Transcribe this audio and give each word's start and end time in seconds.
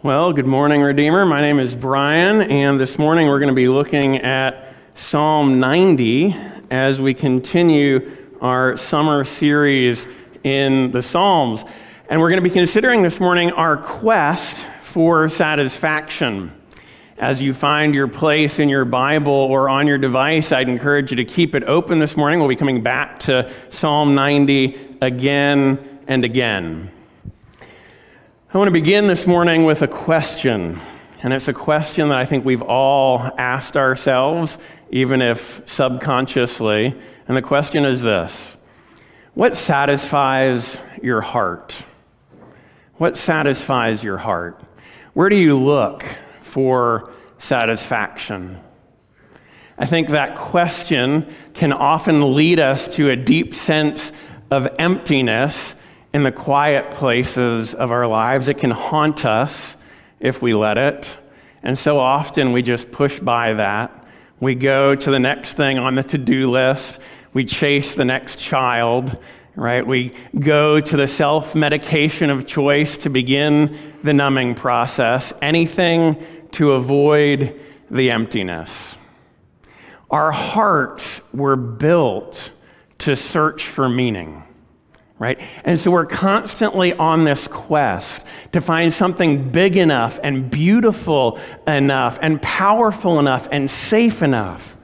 Well, 0.00 0.32
good 0.32 0.46
morning, 0.46 0.80
Redeemer. 0.80 1.26
My 1.26 1.40
name 1.40 1.58
is 1.58 1.74
Brian, 1.74 2.40
and 2.42 2.78
this 2.78 3.00
morning 3.00 3.26
we're 3.26 3.40
going 3.40 3.48
to 3.48 3.52
be 3.52 3.66
looking 3.66 4.18
at 4.18 4.72
Psalm 4.94 5.58
90 5.58 6.36
as 6.70 7.00
we 7.00 7.12
continue 7.12 8.16
our 8.40 8.76
summer 8.76 9.24
series 9.24 10.06
in 10.44 10.92
the 10.92 11.02
Psalms. 11.02 11.64
And 12.08 12.20
we're 12.20 12.30
going 12.30 12.40
to 12.40 12.48
be 12.48 12.54
considering 12.54 13.02
this 13.02 13.18
morning 13.18 13.50
our 13.50 13.76
quest 13.76 14.64
for 14.82 15.28
satisfaction. 15.28 16.52
As 17.18 17.42
you 17.42 17.52
find 17.52 17.92
your 17.92 18.06
place 18.06 18.60
in 18.60 18.68
your 18.68 18.84
Bible 18.84 19.32
or 19.32 19.68
on 19.68 19.88
your 19.88 19.98
device, 19.98 20.52
I'd 20.52 20.68
encourage 20.68 21.10
you 21.10 21.16
to 21.16 21.24
keep 21.24 21.56
it 21.56 21.64
open 21.64 21.98
this 21.98 22.16
morning. 22.16 22.38
We'll 22.38 22.48
be 22.48 22.54
coming 22.54 22.84
back 22.84 23.18
to 23.20 23.52
Psalm 23.70 24.14
90 24.14 24.98
again 25.00 26.00
and 26.06 26.24
again. 26.24 26.92
I 28.50 28.56
want 28.56 28.68
to 28.68 28.72
begin 28.72 29.08
this 29.08 29.26
morning 29.26 29.66
with 29.66 29.82
a 29.82 29.86
question. 29.86 30.80
And 31.22 31.34
it's 31.34 31.48
a 31.48 31.52
question 31.52 32.08
that 32.08 32.16
I 32.16 32.24
think 32.24 32.46
we've 32.46 32.62
all 32.62 33.18
asked 33.36 33.76
ourselves, 33.76 34.56
even 34.90 35.20
if 35.20 35.60
subconsciously. 35.66 36.98
And 37.26 37.36
the 37.36 37.42
question 37.42 37.84
is 37.84 38.02
this 38.02 38.56
What 39.34 39.54
satisfies 39.54 40.80
your 41.02 41.20
heart? 41.20 41.74
What 42.94 43.18
satisfies 43.18 44.02
your 44.02 44.16
heart? 44.16 44.64
Where 45.12 45.28
do 45.28 45.36
you 45.36 45.58
look 45.58 46.06
for 46.40 47.12
satisfaction? 47.36 48.58
I 49.76 49.84
think 49.84 50.08
that 50.08 50.38
question 50.38 51.34
can 51.52 51.74
often 51.74 52.34
lead 52.34 52.60
us 52.60 52.88
to 52.96 53.10
a 53.10 53.16
deep 53.16 53.54
sense 53.54 54.10
of 54.50 54.66
emptiness 54.78 55.74
in 56.18 56.24
the 56.24 56.32
quiet 56.32 56.90
places 56.90 57.74
of 57.74 57.92
our 57.92 58.08
lives. 58.08 58.48
It 58.48 58.58
can 58.58 58.72
haunt 58.72 59.24
us 59.24 59.76
if 60.18 60.42
we 60.42 60.52
let 60.52 60.76
it. 60.76 61.08
And 61.62 61.78
so 61.78 62.00
often 62.00 62.50
we 62.50 62.60
just 62.60 62.90
push 62.90 63.20
by 63.20 63.52
that. 63.52 64.04
We 64.40 64.56
go 64.56 64.96
to 64.96 65.10
the 65.12 65.20
next 65.20 65.52
thing 65.52 65.78
on 65.78 65.94
the 65.94 66.02
to 66.02 66.18
do 66.18 66.50
list. 66.50 66.98
We 67.34 67.44
chase 67.44 67.94
the 67.94 68.04
next 68.04 68.36
child, 68.40 69.16
right? 69.54 69.86
We 69.86 70.12
go 70.36 70.80
to 70.80 70.96
the 70.96 71.06
self 71.06 71.54
medication 71.54 72.30
of 72.30 72.48
choice 72.48 72.96
to 72.96 73.10
begin 73.10 73.94
the 74.02 74.12
numbing 74.12 74.56
process. 74.56 75.32
Anything 75.40 76.16
to 76.52 76.72
avoid 76.72 77.60
the 77.92 78.10
emptiness. 78.10 78.96
Our 80.10 80.32
hearts 80.32 81.20
were 81.32 81.54
built 81.54 82.50
to 82.98 83.14
search 83.14 83.68
for 83.68 83.88
meaning 83.88 84.42
right? 85.18 85.40
And 85.64 85.78
so 85.78 85.90
we're 85.90 86.06
constantly 86.06 86.92
on 86.92 87.24
this 87.24 87.48
quest 87.48 88.24
to 88.52 88.60
find 88.60 88.92
something 88.92 89.50
big 89.50 89.76
enough 89.76 90.20
and 90.22 90.50
beautiful 90.50 91.38
enough 91.66 92.18
and 92.22 92.40
powerful 92.40 93.18
enough 93.18 93.48
and 93.50 93.70
safe 93.70 94.22
enough 94.22 94.76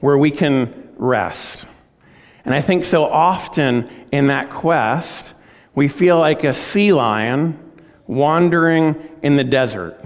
where 0.00 0.18
we 0.18 0.30
can 0.30 0.90
rest. 0.96 1.66
And 2.44 2.54
I 2.54 2.60
think 2.60 2.84
so 2.84 3.04
often 3.04 3.88
in 4.12 4.28
that 4.28 4.50
quest, 4.50 5.34
we 5.74 5.88
feel 5.88 6.18
like 6.18 6.44
a 6.44 6.52
sea 6.52 6.92
lion 6.92 7.58
wandering 8.06 8.96
in 9.22 9.36
the 9.36 9.44
desert. 9.44 10.02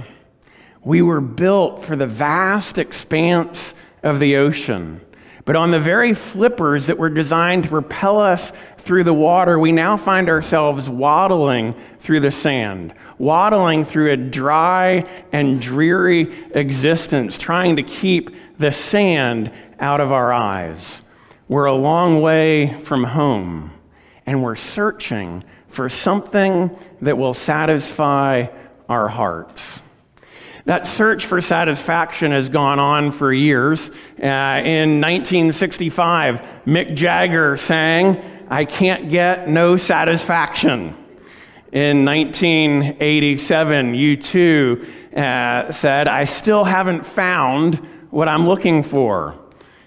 We 0.85 1.03
were 1.03 1.21
built 1.21 1.85
for 1.85 1.97
the 1.97 2.07
vast 2.07 2.79
expanse 2.79 3.75
of 4.03 4.19
the 4.19 4.37
ocean. 4.37 5.01
But 5.45 5.57
on 5.57 5.71
the 5.71 5.81
very 5.81 6.15
flippers 6.15 6.87
that 6.87 6.99
were 6.99 7.11
designed 7.11 7.65
to 7.65 7.69
propel 7.69 8.21
us 8.21 8.53
through 8.85 9.05
the 9.05 9.15
water, 9.15 9.59
we 9.59 9.73
now 9.73 9.97
find 9.97 10.29
ourselves 10.29 10.89
waddling 10.89 11.75
through 12.01 12.21
the 12.21 12.31
sand, 12.31 12.93
waddling 13.19 13.85
through 13.85 14.13
a 14.13 14.17
dry 14.17 15.09
and 15.33 15.61
dreary 15.61 16.47
existence, 16.55 17.39
trying 17.39 17.77
to 17.77 17.83
keep 17.83 18.31
the 18.59 18.73
sand 18.73 19.53
out 19.79 20.01
of 20.01 20.11
our 20.11 20.33
eyes. 20.33 21.01
We're 21.49 21.67
a 21.67 21.75
long 21.75 22.21
way 22.21 22.81
from 22.83 23.05
home, 23.05 23.73
and 24.27 24.43
we're 24.43 24.57
searching 24.57 25.45
for 25.69 25.89
something 25.89 26.77
that 27.03 27.17
will 27.17 27.35
satisfy 27.35 28.47
our 28.89 29.09
hearts. 29.09 29.81
That 30.65 30.87
search 30.87 31.27
for 31.27 31.41
satisfaction 31.41 32.31
has 32.33 32.49
gone 32.49 32.79
on 32.79 33.11
for 33.11 33.33
years. 33.33 33.91
Uh, 34.23 34.63
in 34.65 35.01
1965, 35.01 36.41
Mick 36.67 36.95
Jagger 36.95 37.57
sang, 37.57 38.32
I 38.53 38.67
can't 38.67 39.09
get 39.09 39.49
no 39.49 39.79
satisfaction. 39.79 40.95
In 41.73 42.05
1987, 42.05 43.95
U2 43.95 45.17
uh, 45.17 45.73
said, 45.73 46.07
I 46.07 46.25
still 46.25 46.63
haven't 46.63 47.07
found 47.07 47.77
what 48.11 48.29
I'm 48.29 48.45
looking 48.45 48.83
for. 48.83 49.35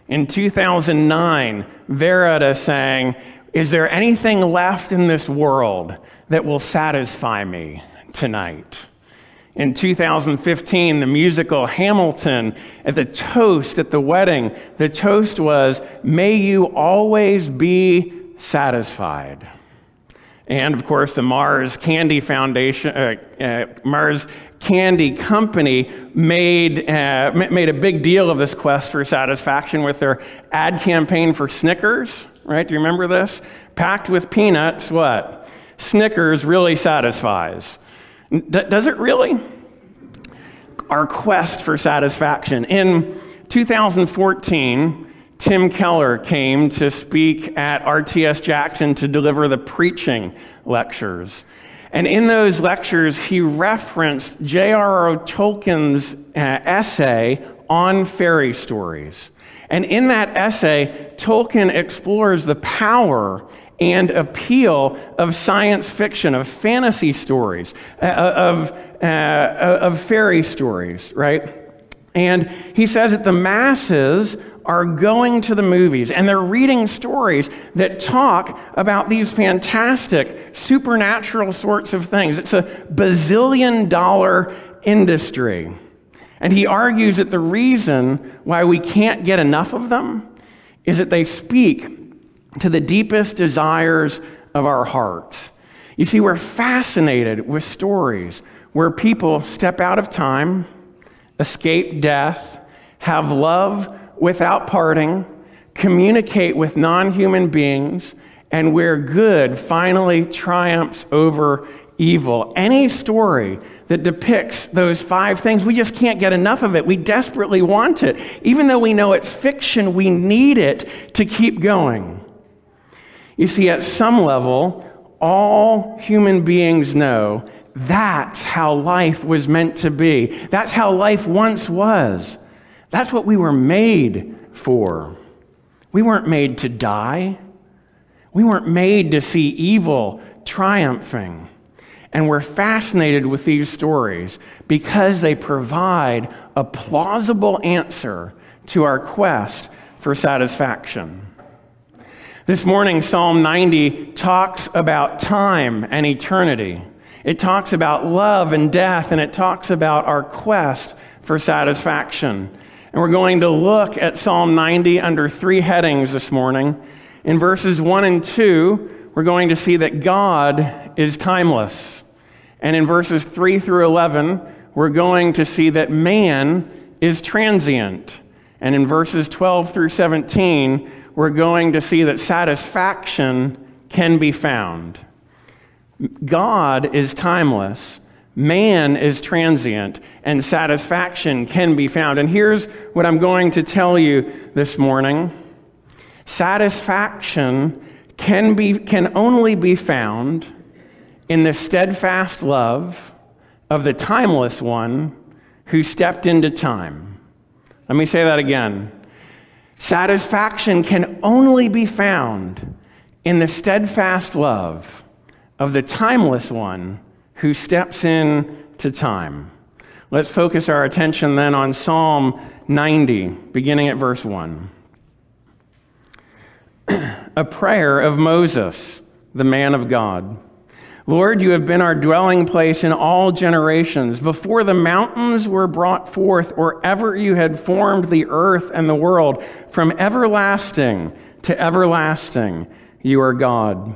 In 0.08 0.26
2009, 0.26 1.64
Verita 1.92 2.58
sang, 2.58 3.16
Is 3.53 3.70
there 3.70 3.88
anything 3.88 4.42
left 4.42 4.92
in 4.92 5.06
this 5.08 5.30
world 5.30 5.96
that 6.30 6.44
will 6.44 6.58
satisfy 6.58 7.44
me 7.44 7.84
tonight? 8.14 8.80
In 9.53 9.76
2015, 9.76 11.02
the 11.02 11.06
musical 11.06 11.68
Hamilton, 11.68 12.56
at 12.84 12.96
the 12.96 13.06
toast 13.06 13.78
at 13.78 13.92
the 13.92 14.02
wedding, 14.02 14.56
the 14.78 14.90
toast 14.90 15.40
was, 15.40 15.82
May 16.02 16.36
you 16.38 16.76
always 16.76 17.47
be 17.47 18.25
satisfied. 18.38 19.47
And 20.47 20.75
of 20.75 20.85
course, 20.85 21.16
the 21.16 21.23
Mars 21.23 21.75
Candy 21.75 22.19
Foundation, 22.19 22.96
uh, 22.96 23.16
uh, 23.44 23.66
Mars 23.84 24.28
Candy 24.59 25.16
Company 25.16 25.91
made, 26.13 26.90
uh, 26.90 27.31
made 27.34 27.69
a 27.69 27.73
big 27.73 28.03
deal 28.03 28.29
of 28.29 28.38
this 28.38 28.53
quest 28.53 28.91
for 28.91 29.03
satisfaction 29.03 29.84
with 29.84 30.00
their 30.00 30.22
ad 30.51 30.81
campaign 30.81 31.34
for 31.34 31.50
Snickers, 31.50 32.25
right? 32.44 32.68
Do 32.68 32.73
you 32.73 32.79
remember 32.79 33.07
this? 33.07 33.41
Packed 33.75 34.09
with 34.09 34.29
peanuts, 34.29 34.91
what? 34.91 35.47
Snickers 35.78 36.46
really 36.46 36.75
satisfies. 36.75 37.78
D- 38.31 38.40
does 38.69 38.88
it 38.88 38.97
really? 38.97 39.40
Our 40.90 41.07
quest 41.07 41.62
for 41.62 41.78
satisfaction. 41.78 42.66
In 42.66 43.19
2014, 43.50 45.05
Tim 45.38 45.69
Keller 45.69 46.18
came 46.18 46.69
to 46.72 46.90
speak 46.90 47.57
at 47.57 47.84
RTS 47.84 48.41
Jackson 48.41 48.96
to 48.96 49.07
deliver 49.07 49.47
the 49.47 49.57
preaching 49.57 50.34
lectures. 50.66 51.44
And 51.91 52.07
in 52.07 52.28
those 52.28 52.59
lectures, 52.59 53.18
he 53.18 53.41
referenced 53.41 54.41
J.R.R. 54.41 55.18
Tolkien's 55.25 56.13
uh, 56.13 56.40
essay 56.40 57.46
on 57.69 58.06
fairy 58.06 58.53
stories. 58.53 59.29
And 59.69 59.85
in 59.85 60.07
that 60.07 60.35
essay, 60.35 61.13
Tolkien 61.18 61.73
explores 61.73 62.46
the 62.46 62.56
power 62.56 63.47
and 63.79 64.12
appeal 64.12 64.97
of 65.17 65.35
science 65.35 65.90
fiction, 65.90 66.35
of 66.35 66.47
fantasy 66.47 67.13
stories, 67.13 67.73
uh, 68.02 68.06
of, 68.06 68.72
uh, 69.02 69.78
of 69.81 70.00
fairy 70.00 70.44
stories, 70.44 71.12
right? 71.13 71.62
And 72.13 72.50
he 72.73 72.88
says 72.88 73.12
that 73.12 73.23
the 73.23 73.34
masses 73.34 74.38
are 74.66 74.86
going 74.86 75.42
to 75.42 75.56
the 75.56 75.62
movies 75.62 76.12
and 76.12 76.28
they're 76.28 76.40
reading 76.40 76.88
stories 76.88 77.50
that 77.76 78.00
talk 78.00 78.59
about 78.74 79.09
these 79.09 79.31
fantastic 79.31 80.56
supernatural 80.56 81.52
sorts 81.52 81.94
of 81.94 82.08
things. 82.08 82.38
It's 82.38 82.53
a 82.53 82.64
bazillion 82.94 83.90
dollar 83.90 84.56
industry. 84.84 85.72
And 86.40 86.52
he 86.52 86.66
argues 86.66 87.18
that 87.18 87.31
the 87.31 87.40
reason 87.40 88.18
why 88.44 88.64
we 88.64 88.80
can't 88.80 89.26
get 89.26 89.40
enough 89.40 89.74
of 89.74 89.90
them 89.90 90.28
is 90.84 90.97
that 90.97 91.09
they 91.09 91.26
speak 91.26 91.88
to 92.59 92.70
the 92.70 92.80
deepest 92.80 93.36
desires 93.36 94.20
of 94.53 94.66
our 94.66 94.86
hearts. 94.86 95.52
You 95.97 96.06
see, 96.06 96.20
we're 96.20 96.38
fascinated 96.38 97.47
with 97.47 97.64
stories 97.64 98.42
where 98.74 98.92
people 98.92 99.42
step 99.42 99.80
out 99.80 99.97
of 99.97 100.09
time, 100.09 100.66
escape 101.40 102.02
death, 102.02 102.59
have 103.00 103.32
love 103.32 103.97
without 104.20 104.67
parting, 104.67 105.26
communicate 105.73 106.56
with 106.56 106.76
non 106.76 107.12
human 107.12 107.50
beings, 107.50 108.14
and 108.52 108.73
where 108.73 108.97
good 108.97 109.59
finally 109.59 110.26
triumphs 110.26 111.06
over 111.12 111.67
evil. 111.97 112.53
Any 112.56 112.90
story 112.90 113.59
that 113.88 114.03
depicts 114.03 114.67
those 114.67 115.02
five 115.02 115.40
things, 115.40 115.64
we 115.64 115.76
just 115.76 115.94
can't 115.94 116.20
get 116.20 116.34
enough 116.34 116.64
of 116.64 116.76
it. 116.76 116.85
We 116.85 116.97
desperately 116.97 117.62
want 117.62 118.03
it. 118.03 118.20
Even 118.44 118.67
though 118.67 118.79
we 118.79 118.94
know 118.94 119.14
it's 119.14 119.29
fiction, 119.29 119.94
we 119.94 120.09
need 120.09 120.58
it 120.58 121.14
to 121.16 121.26
keep 121.26 121.62
going. 121.62 122.23
You 123.38 123.47
see, 123.47 123.70
at 123.70 123.84
some 123.84 124.23
level, 124.23 124.90
all 125.20 125.97
human 126.00 126.44
beings 126.44 126.96
know 126.96 127.50
that's 127.76 128.44
how 128.44 128.73
life 128.73 129.23
was 129.23 129.47
meant 129.47 129.76
to 129.78 129.91
be. 129.91 130.47
That's 130.47 130.72
how 130.72 130.91
life 130.94 131.28
once 131.28 131.70
was. 131.70 132.38
That's 132.96 133.12
what 133.12 133.26
we 133.26 133.36
were 133.36 133.52
made 133.52 134.38
for. 134.53 135.18
We 135.92 136.02
weren't 136.02 136.30
made 136.30 136.59
to 136.59 136.70
die. 136.70 137.38
We 138.32 138.46
weren't 138.46 138.70
made 138.70 139.12
to 139.12 139.20
see 139.20 139.50
evil 139.50 140.22
triumphing. 140.46 141.50
And 142.14 142.30
we're 142.30 142.40
fascinated 142.40 143.26
with 143.26 143.44
these 143.44 143.68
stories 143.68 144.40
because 144.70 145.20
they 145.20 145.36
provide 145.36 146.34
a 146.56 146.64
plausible 146.64 147.59
answer 147.66 148.34
to 148.68 148.84
our 148.84 149.00
quest 149.00 149.68
for 150.00 150.16
satisfaction. 150.16 151.28
This 152.46 152.64
morning, 152.64 153.02
Psalm 153.02 153.41
90 153.41 154.14
talks 154.14 154.70
about 154.74 155.20
time 155.20 155.86
and 155.91 156.06
eternity. 156.06 156.82
It 157.26 157.40
talks 157.40 157.74
about 157.74 158.06
love 158.06 158.53
and 158.53 158.72
death, 158.72 159.12
and 159.12 159.20
it 159.20 159.34
talks 159.34 159.70
about 159.70 160.06
our 160.06 160.24
quest 160.24 160.96
for 161.24 161.38
satisfaction. 161.38 162.58
And 162.96 163.02
we're 163.02 163.09
going 163.09 163.42
to 163.42 163.50
look 163.50 163.97
at 163.97 164.18
Psalm 164.18 164.56
90 164.56 165.02
under 165.02 165.28
three 165.28 165.59
headings 165.59 166.14
this 166.14 166.32
morning. 166.32 166.82
In 167.26 167.38
verses 167.38 167.82
1 167.82 168.06
and 168.06 168.24
2, 168.24 169.09
we're 169.14 169.24
going 169.24 169.50
to 169.50 169.56
see 169.58 169.76
that 169.76 170.00
God 170.00 170.94
is 170.96 171.18
timeless. 171.18 172.03
And 172.62 172.74
in 172.74 172.88
verses 172.88 173.26
3 173.26 173.59
through 173.59 173.86
11, 173.86 174.40
we're 174.76 174.88
going 174.88 175.34
to 175.34 175.44
see 175.44 175.72
that 175.72 175.92
man 175.92 176.94
is 177.02 177.20
transient. 177.20 178.14
And 178.62 178.74
in 178.74 178.88
verses 178.88 179.28
12 179.28 179.74
through 179.74 179.90
17, 179.90 180.90
we're 181.16 181.32
going 181.32 181.74
to 181.74 181.82
see 181.82 182.03
that 182.03 182.22
satisfaction 182.22 183.58
can 183.90 184.20
be 184.20 184.32
found. 184.32 185.00
God 186.24 186.96
is 186.96 187.14
timeless, 187.14 188.00
man 188.35 188.97
is 188.97 189.22
transient, 189.22 189.99
and 190.23 190.43
satisfaction 190.43 191.46
can 191.46 191.76
be 191.76 191.87
found. 191.87 192.20
And 192.20 192.29
here's 192.29 192.66
what 192.93 193.05
I'm 193.05 193.17
going 193.17 193.52
to 193.52 193.64
tell 193.64 193.97
you 193.97 194.52
this 194.53 194.78
morning 194.78 195.32
satisfaction 196.26 197.82
can, 198.17 198.55
be, 198.55 198.78
can 198.78 199.16
only 199.16 199.55
be 199.55 199.76
found 199.76 200.46
in 201.29 201.43
the 201.43 201.53
steadfast 201.53 202.41
love 202.41 203.14
of 203.70 203.84
the 203.84 203.93
timeless 203.93 204.61
one 204.61 205.16
who 205.66 205.84
stepped 205.84 206.26
into 206.26 206.49
time. 206.49 207.20
Let 207.88 207.96
me 207.96 208.05
say 208.05 208.23
that 208.23 208.40
again. 208.40 208.91
Satisfaction 209.78 210.84
can 210.84 211.20
only 211.23 211.67
be 211.67 211.85
found 211.85 212.76
in 213.23 213.40
the 213.40 213.47
steadfast 213.47 214.35
love 214.35 215.03
of 215.59 215.73
the 215.73 215.81
timeless 215.81 216.49
one 216.49 216.99
who 217.35 217.53
steps 217.53 218.03
in 218.03 218.66
to 218.78 218.91
time. 218.91 219.52
Let's 220.11 220.29
focus 220.29 220.70
our 220.70 220.84
attention 220.85 221.35
then 221.35 221.55
on 221.55 221.73
Psalm 221.73 222.40
90, 222.67 223.28
beginning 223.28 223.90
at 223.90 223.97
verse 223.97 224.23
1. 224.23 224.70
A 227.35 227.43
prayer 227.43 227.99
of 227.99 228.17
Moses, 228.17 229.02
the 229.34 229.43
man 229.43 229.73
of 229.73 229.90
God. 229.90 230.37
Lord, 231.08 231.41
you 231.41 231.52
have 231.52 231.67
been 231.67 231.82
our 231.82 231.93
dwelling 231.93 232.47
place 232.47 232.84
in 232.84 232.91
all 232.91 233.32
generations. 233.32 234.20
Before 234.20 234.64
the 234.64 234.73
mountains 234.73 235.47
were 235.47 235.67
brought 235.67 236.11
forth, 236.11 236.53
or 236.58 236.84
ever 236.84 237.16
you 237.16 237.35
had 237.35 237.59
formed 237.59 238.09
the 238.09 238.26
earth 238.28 238.72
and 238.73 238.90
the 238.90 238.96
world, 238.96 239.43
from 239.70 239.91
everlasting 239.99 241.16
to 241.43 241.59
everlasting, 241.59 242.66
you 243.03 243.22
are 243.22 243.34
God. 243.34 243.96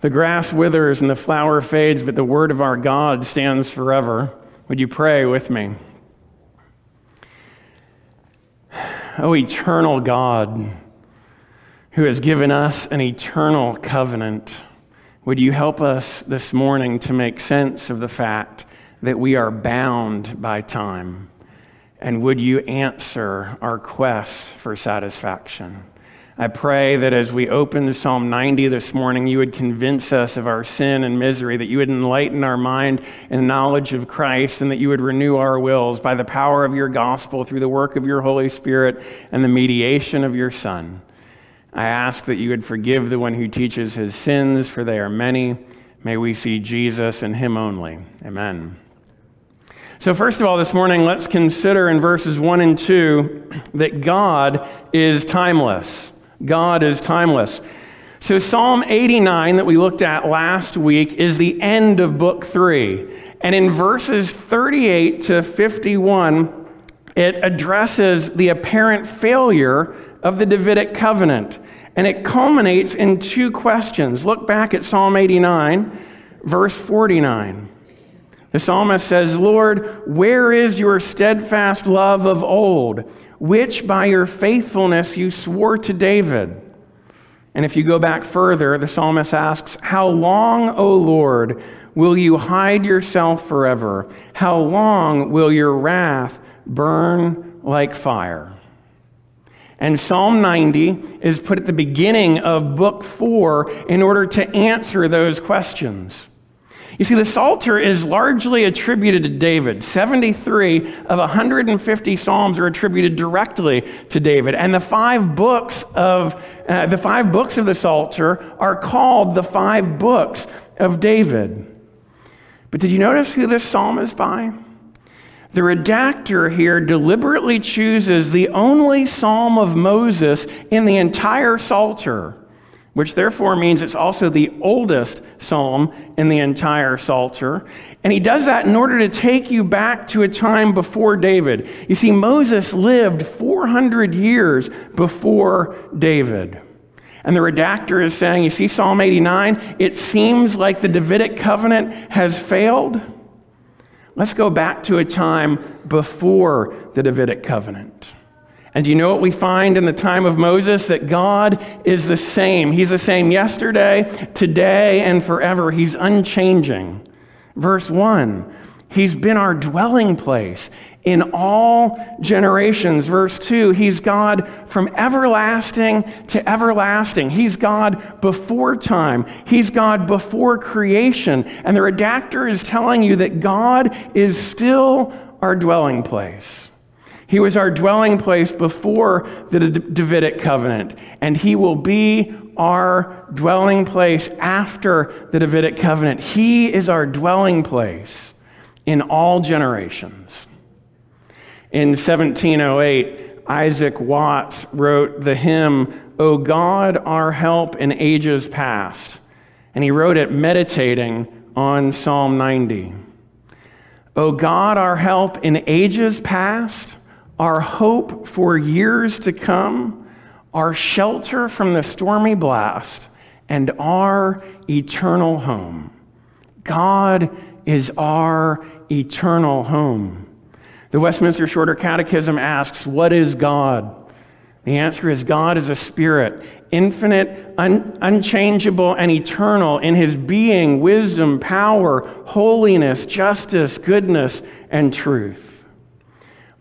The 0.00 0.10
grass 0.10 0.52
withers 0.52 1.00
and 1.00 1.10
the 1.10 1.16
flower 1.16 1.60
fades, 1.60 2.04
but 2.04 2.14
the 2.14 2.22
word 2.22 2.52
of 2.52 2.60
our 2.60 2.76
God 2.76 3.26
stands 3.26 3.68
forever. 3.68 4.32
Would 4.68 4.78
you 4.78 4.86
pray 4.86 5.24
with 5.24 5.50
me? 5.50 5.74
Oh, 9.20 9.34
eternal 9.34 9.98
God, 9.98 10.70
who 11.90 12.04
has 12.04 12.20
given 12.20 12.52
us 12.52 12.86
an 12.86 13.00
eternal 13.00 13.74
covenant, 13.74 14.54
would 15.24 15.40
you 15.40 15.50
help 15.50 15.80
us 15.80 16.22
this 16.22 16.52
morning 16.52 17.00
to 17.00 17.12
make 17.12 17.40
sense 17.40 17.90
of 17.90 17.98
the 17.98 18.06
fact 18.06 18.64
that 19.02 19.18
we 19.18 19.34
are 19.34 19.50
bound 19.50 20.40
by 20.40 20.60
time? 20.60 21.30
And 21.98 22.22
would 22.22 22.40
you 22.40 22.60
answer 22.60 23.58
our 23.60 23.80
quest 23.80 24.46
for 24.58 24.76
satisfaction? 24.76 25.82
I 26.40 26.46
pray 26.46 26.94
that 26.98 27.12
as 27.12 27.32
we 27.32 27.48
open 27.48 27.86
the 27.86 27.94
Psalm 27.94 28.30
90 28.30 28.68
this 28.68 28.94
morning, 28.94 29.26
you 29.26 29.38
would 29.38 29.52
convince 29.52 30.12
us 30.12 30.36
of 30.36 30.46
our 30.46 30.62
sin 30.62 31.02
and 31.02 31.18
misery, 31.18 31.56
that 31.56 31.64
you 31.64 31.78
would 31.78 31.88
enlighten 31.88 32.44
our 32.44 32.56
mind 32.56 33.02
in 33.28 33.48
knowledge 33.48 33.92
of 33.92 34.06
Christ, 34.06 34.60
and 34.60 34.70
that 34.70 34.76
you 34.76 34.88
would 34.88 35.00
renew 35.00 35.34
our 35.34 35.58
wills 35.58 35.98
by 35.98 36.14
the 36.14 36.24
power 36.24 36.64
of 36.64 36.76
your 36.76 36.88
gospel 36.88 37.42
through 37.42 37.58
the 37.58 37.68
work 37.68 37.96
of 37.96 38.04
your 38.04 38.20
Holy 38.20 38.48
Spirit 38.48 39.02
and 39.32 39.42
the 39.42 39.48
mediation 39.48 40.22
of 40.22 40.36
your 40.36 40.52
Son. 40.52 41.02
I 41.72 41.86
ask 41.86 42.24
that 42.26 42.36
you 42.36 42.50
would 42.50 42.64
forgive 42.64 43.10
the 43.10 43.18
one 43.18 43.34
who 43.34 43.48
teaches 43.48 43.94
his 43.94 44.14
sins, 44.14 44.68
for 44.68 44.84
they 44.84 45.00
are 45.00 45.08
many. 45.08 45.58
May 46.04 46.18
we 46.18 46.34
see 46.34 46.60
Jesus 46.60 47.24
and 47.24 47.34
him 47.34 47.56
only. 47.56 47.98
Amen. 48.24 48.76
So, 49.98 50.14
first 50.14 50.40
of 50.40 50.46
all, 50.46 50.56
this 50.56 50.72
morning, 50.72 51.04
let's 51.04 51.26
consider 51.26 51.88
in 51.88 51.98
verses 51.98 52.38
1 52.38 52.60
and 52.60 52.78
2 52.78 53.50
that 53.74 54.02
God 54.02 54.68
is 54.92 55.24
timeless. 55.24 56.12
God 56.44 56.82
is 56.82 57.00
timeless. 57.00 57.60
So, 58.20 58.38
Psalm 58.38 58.82
89 58.84 59.56
that 59.56 59.66
we 59.66 59.76
looked 59.76 60.02
at 60.02 60.26
last 60.26 60.76
week 60.76 61.12
is 61.14 61.38
the 61.38 61.60
end 61.62 62.00
of 62.00 62.18
book 62.18 62.46
three. 62.46 63.08
And 63.40 63.54
in 63.54 63.72
verses 63.72 64.30
38 64.30 65.22
to 65.22 65.42
51, 65.42 66.66
it 67.14 67.36
addresses 67.44 68.30
the 68.30 68.48
apparent 68.48 69.06
failure 69.06 69.94
of 70.22 70.38
the 70.38 70.46
Davidic 70.46 70.94
covenant. 70.94 71.58
And 71.94 72.06
it 72.06 72.24
culminates 72.24 72.94
in 72.94 73.20
two 73.20 73.50
questions. 73.50 74.24
Look 74.24 74.46
back 74.46 74.74
at 74.74 74.84
Psalm 74.84 75.16
89, 75.16 75.98
verse 76.44 76.74
49. 76.74 77.68
The 78.52 78.58
psalmist 78.58 79.06
says, 79.06 79.38
Lord, 79.38 80.02
where 80.06 80.52
is 80.52 80.78
your 80.78 81.00
steadfast 81.00 81.86
love 81.86 82.26
of 82.26 82.42
old, 82.42 83.00
which 83.38 83.86
by 83.86 84.06
your 84.06 84.26
faithfulness 84.26 85.16
you 85.16 85.30
swore 85.30 85.76
to 85.78 85.92
David? 85.92 86.62
And 87.54 87.64
if 87.64 87.76
you 87.76 87.82
go 87.82 87.98
back 87.98 88.24
further, 88.24 88.78
the 88.78 88.88
psalmist 88.88 89.34
asks, 89.34 89.76
How 89.82 90.08
long, 90.08 90.70
O 90.70 90.94
Lord, 90.94 91.62
will 91.94 92.16
you 92.16 92.38
hide 92.38 92.84
yourself 92.84 93.46
forever? 93.48 94.08
How 94.32 94.58
long 94.58 95.30
will 95.30 95.52
your 95.52 95.74
wrath 95.74 96.38
burn 96.66 97.60
like 97.62 97.94
fire? 97.94 98.54
And 99.80 99.98
Psalm 99.98 100.40
90 100.40 101.18
is 101.20 101.38
put 101.38 101.58
at 101.58 101.66
the 101.66 101.72
beginning 101.72 102.38
of 102.40 102.76
book 102.76 103.04
four 103.04 103.70
in 103.88 104.02
order 104.02 104.26
to 104.26 104.48
answer 104.54 105.08
those 105.08 105.38
questions. 105.38 106.28
You 106.98 107.04
see, 107.04 107.14
the 107.14 107.24
Psalter 107.24 107.78
is 107.78 108.04
largely 108.04 108.64
attributed 108.64 109.22
to 109.22 109.28
David. 109.28 109.84
73 109.84 110.94
of 111.04 111.18
150 111.20 112.16
Psalms 112.16 112.58
are 112.58 112.66
attributed 112.66 113.14
directly 113.14 113.84
to 114.08 114.18
David. 114.18 114.56
And 114.56 114.74
the 114.74 114.80
five 114.80 115.36
books 115.36 115.84
of, 115.94 116.34
uh, 116.68 116.86
the 116.86 116.98
five 116.98 117.30
books 117.30 117.56
of 117.56 117.66
the 117.66 117.74
Psalter 117.74 118.52
are 118.58 118.74
called 118.74 119.36
the 119.36 119.44
five 119.44 120.00
books 120.00 120.48
of 120.76 120.98
David. 120.98 121.72
But 122.72 122.80
did 122.80 122.90
you 122.90 122.98
notice 122.98 123.32
who 123.32 123.46
this 123.46 123.62
psalm 123.62 124.00
is 124.00 124.12
by? 124.12 124.52
The 125.52 125.60
redactor 125.60 126.54
here 126.54 126.80
deliberately 126.80 127.60
chooses 127.60 128.32
the 128.32 128.48
only 128.48 129.06
psalm 129.06 129.56
of 129.56 129.76
Moses 129.76 130.46
in 130.70 130.84
the 130.84 130.96
entire 130.96 131.58
Psalter 131.58 132.37
which 132.98 133.14
therefore 133.14 133.54
means 133.54 133.80
it's 133.80 133.94
also 133.94 134.28
the 134.28 134.52
oldest 134.60 135.22
psalm 135.38 135.94
in 136.16 136.28
the 136.28 136.40
entire 136.40 136.98
Psalter. 136.98 137.64
And 138.02 138.12
he 138.12 138.18
does 138.18 138.46
that 138.46 138.66
in 138.66 138.74
order 138.74 138.98
to 138.98 139.08
take 139.08 139.52
you 139.52 139.62
back 139.62 140.08
to 140.08 140.24
a 140.24 140.28
time 140.28 140.74
before 140.74 141.16
David. 141.16 141.68
You 141.88 141.94
see, 141.94 142.10
Moses 142.10 142.72
lived 142.72 143.24
400 143.24 144.16
years 144.16 144.68
before 144.96 145.76
David. 145.96 146.60
And 147.22 147.36
the 147.36 147.40
redactor 147.40 148.04
is 148.04 148.14
saying, 148.14 148.42
you 148.42 148.50
see, 148.50 148.66
Psalm 148.66 149.00
89, 149.00 149.76
it 149.78 149.96
seems 149.96 150.56
like 150.56 150.80
the 150.80 150.88
Davidic 150.88 151.36
covenant 151.36 152.10
has 152.10 152.36
failed. 152.36 153.00
Let's 154.16 154.34
go 154.34 154.50
back 154.50 154.82
to 154.82 154.98
a 154.98 155.04
time 155.04 155.78
before 155.86 156.74
the 156.94 157.04
Davidic 157.04 157.44
covenant. 157.44 158.08
And 158.78 158.84
do 158.84 158.92
you 158.92 158.96
know 158.96 159.10
what 159.10 159.20
we 159.20 159.32
find 159.32 159.76
in 159.76 159.86
the 159.86 159.92
time 159.92 160.24
of 160.24 160.38
Moses? 160.38 160.86
That 160.86 161.08
God 161.08 161.66
is 161.84 162.06
the 162.06 162.16
same. 162.16 162.70
He's 162.70 162.90
the 162.90 162.96
same 162.96 163.32
yesterday, 163.32 164.28
today, 164.34 165.00
and 165.00 165.24
forever. 165.24 165.72
He's 165.72 165.96
unchanging. 165.96 167.04
Verse 167.56 167.90
1 167.90 168.54
He's 168.88 169.16
been 169.16 169.36
our 169.36 169.52
dwelling 169.52 170.14
place 170.14 170.70
in 171.02 171.32
all 171.32 171.98
generations. 172.20 173.06
Verse 173.06 173.36
2 173.40 173.72
He's 173.72 173.98
God 173.98 174.48
from 174.68 174.86
everlasting 174.94 176.04
to 176.28 176.48
everlasting. 176.48 177.30
He's 177.30 177.56
God 177.56 178.20
before 178.20 178.76
time, 178.76 179.26
He's 179.44 179.70
God 179.70 180.06
before 180.06 180.56
creation. 180.56 181.42
And 181.64 181.76
the 181.76 181.80
redactor 181.80 182.48
is 182.48 182.62
telling 182.62 183.02
you 183.02 183.16
that 183.16 183.40
God 183.40 183.96
is 184.14 184.38
still 184.38 185.12
our 185.42 185.56
dwelling 185.56 186.04
place. 186.04 186.67
He 187.28 187.40
was 187.40 187.58
our 187.58 187.70
dwelling 187.70 188.16
place 188.16 188.50
before 188.50 189.28
the 189.50 189.60
Davidic 189.60 190.40
covenant, 190.40 190.98
and 191.20 191.36
he 191.36 191.56
will 191.56 191.76
be 191.76 192.34
our 192.56 193.28
dwelling 193.34 193.84
place 193.84 194.28
after 194.38 195.28
the 195.30 195.38
Davidic 195.38 195.76
covenant. 195.76 196.20
He 196.20 196.72
is 196.72 196.88
our 196.88 197.04
dwelling 197.04 197.62
place 197.62 198.32
in 198.86 199.02
all 199.02 199.40
generations. 199.40 200.46
In 201.70 201.90
1708, 201.90 203.40
Isaac 203.46 204.00
Watts 204.00 204.64
wrote 204.72 205.20
the 205.20 205.34
hymn, 205.34 206.14
O 206.18 206.38
God, 206.38 206.96
our 206.96 207.30
help 207.30 207.76
in 207.76 207.92
ages 207.92 208.46
past. 208.46 209.20
And 209.74 209.84
he 209.84 209.90
wrote 209.90 210.16
it 210.16 210.32
meditating 210.32 211.28
on 211.54 211.92
Psalm 211.92 212.38
90. 212.38 212.94
O 214.16 214.32
God, 214.32 214.78
our 214.78 214.96
help 214.96 215.44
in 215.44 215.62
ages 215.66 216.20
past 216.22 216.96
our 217.38 217.60
hope 217.60 218.26
for 218.26 218.58
years 218.58 219.18
to 219.20 219.32
come, 219.32 220.08
our 220.52 220.74
shelter 220.74 221.48
from 221.48 221.74
the 221.74 221.82
stormy 221.82 222.34
blast, 222.34 223.08
and 223.48 223.70
our 223.78 224.42
eternal 224.68 225.38
home. 225.38 225.90
God 226.64 227.30
is 227.64 227.90
our 227.96 228.66
eternal 228.90 229.62
home. 229.62 230.26
The 230.90 231.00
Westminster 231.00 231.46
Shorter 231.46 231.74
Catechism 231.74 232.38
asks, 232.38 232.86
What 232.86 233.12
is 233.12 233.34
God? 233.34 233.94
The 234.64 234.78
answer 234.78 235.08
is 235.08 235.24
God 235.24 235.56
is 235.56 235.70
a 235.70 235.76
spirit, 235.76 236.44
infinite, 236.70 237.54
un- 237.56 237.98
unchangeable, 238.02 238.94
and 238.94 239.10
eternal 239.10 239.78
in 239.78 239.94
his 239.94 240.16
being, 240.16 240.80
wisdom, 240.80 241.40
power, 241.40 242.06
holiness, 242.26 243.06
justice, 243.06 243.78
goodness, 243.78 244.42
and 244.70 244.92
truth. 244.92 245.57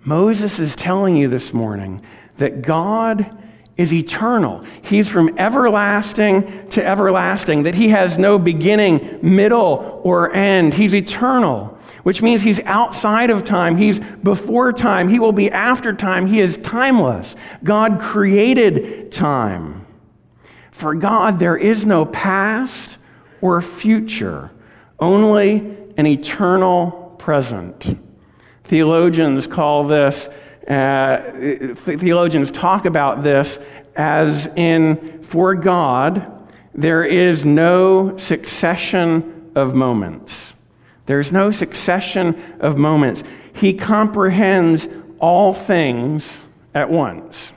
Moses 0.08 0.58
is 0.60 0.74
telling 0.74 1.18
you 1.18 1.28
this 1.28 1.54
morning 1.54 2.02
that 2.38 2.62
God 2.62 3.30
is 3.76 3.92
eternal. 3.92 4.64
He's 4.82 5.10
from 5.10 5.38
everlasting 5.38 6.70
to 6.70 6.86
everlasting, 6.86 7.64
that 7.64 7.76
he 7.76 7.90
has 7.90 8.18
no 8.18 8.40
beginning, 8.40 9.20
middle, 9.22 10.00
or 10.06 10.34
end. 10.34 10.74
He's 10.74 10.96
eternal, 10.96 11.78
which 12.04 12.22
means 12.22 12.42
he's 12.42 12.62
outside 12.62 13.30
of 13.30 13.44
time. 13.44 13.76
He's 13.76 14.00
before 14.24 14.72
time. 14.72 15.10
He 15.10 15.20
will 15.20 15.34
be 15.34 15.52
after 15.52 15.92
time. 15.92 16.26
He 16.26 16.40
is 16.40 16.56
timeless. 16.64 17.36
God 17.66 18.00
created 18.00 19.12
time. 19.12 19.86
For 20.72 20.96
God, 20.96 21.38
there 21.38 21.58
is 21.58 21.86
no 21.86 22.06
past 22.06 22.98
or 23.42 23.62
future, 23.62 24.52
only 25.02 25.76
an 25.98 26.08
eternal 26.08 27.14
present. 27.20 28.00
Theologians 28.68 29.48
call 29.48 29.86
this, 29.86 30.28
uh, 30.68 31.22
theologians 31.76 32.52
talk 32.52 32.86
about 32.86 33.24
this 33.24 33.60
as 33.96 34.48
in, 34.56 35.24
for 35.24 35.56
God, 35.56 36.32
there 36.76 37.04
is 37.04 37.46
no 37.46 38.18
succession 38.18 39.52
of 39.56 39.74
moments. 39.74 40.54
There's 41.06 41.32
no 41.32 41.50
succession 41.50 42.58
of 42.60 42.78
moments. 42.78 43.24
He 43.54 43.74
comprehends 43.74 44.88
all 45.20 45.54
things 45.54 46.30
at 46.76 46.90
once. 46.90 47.54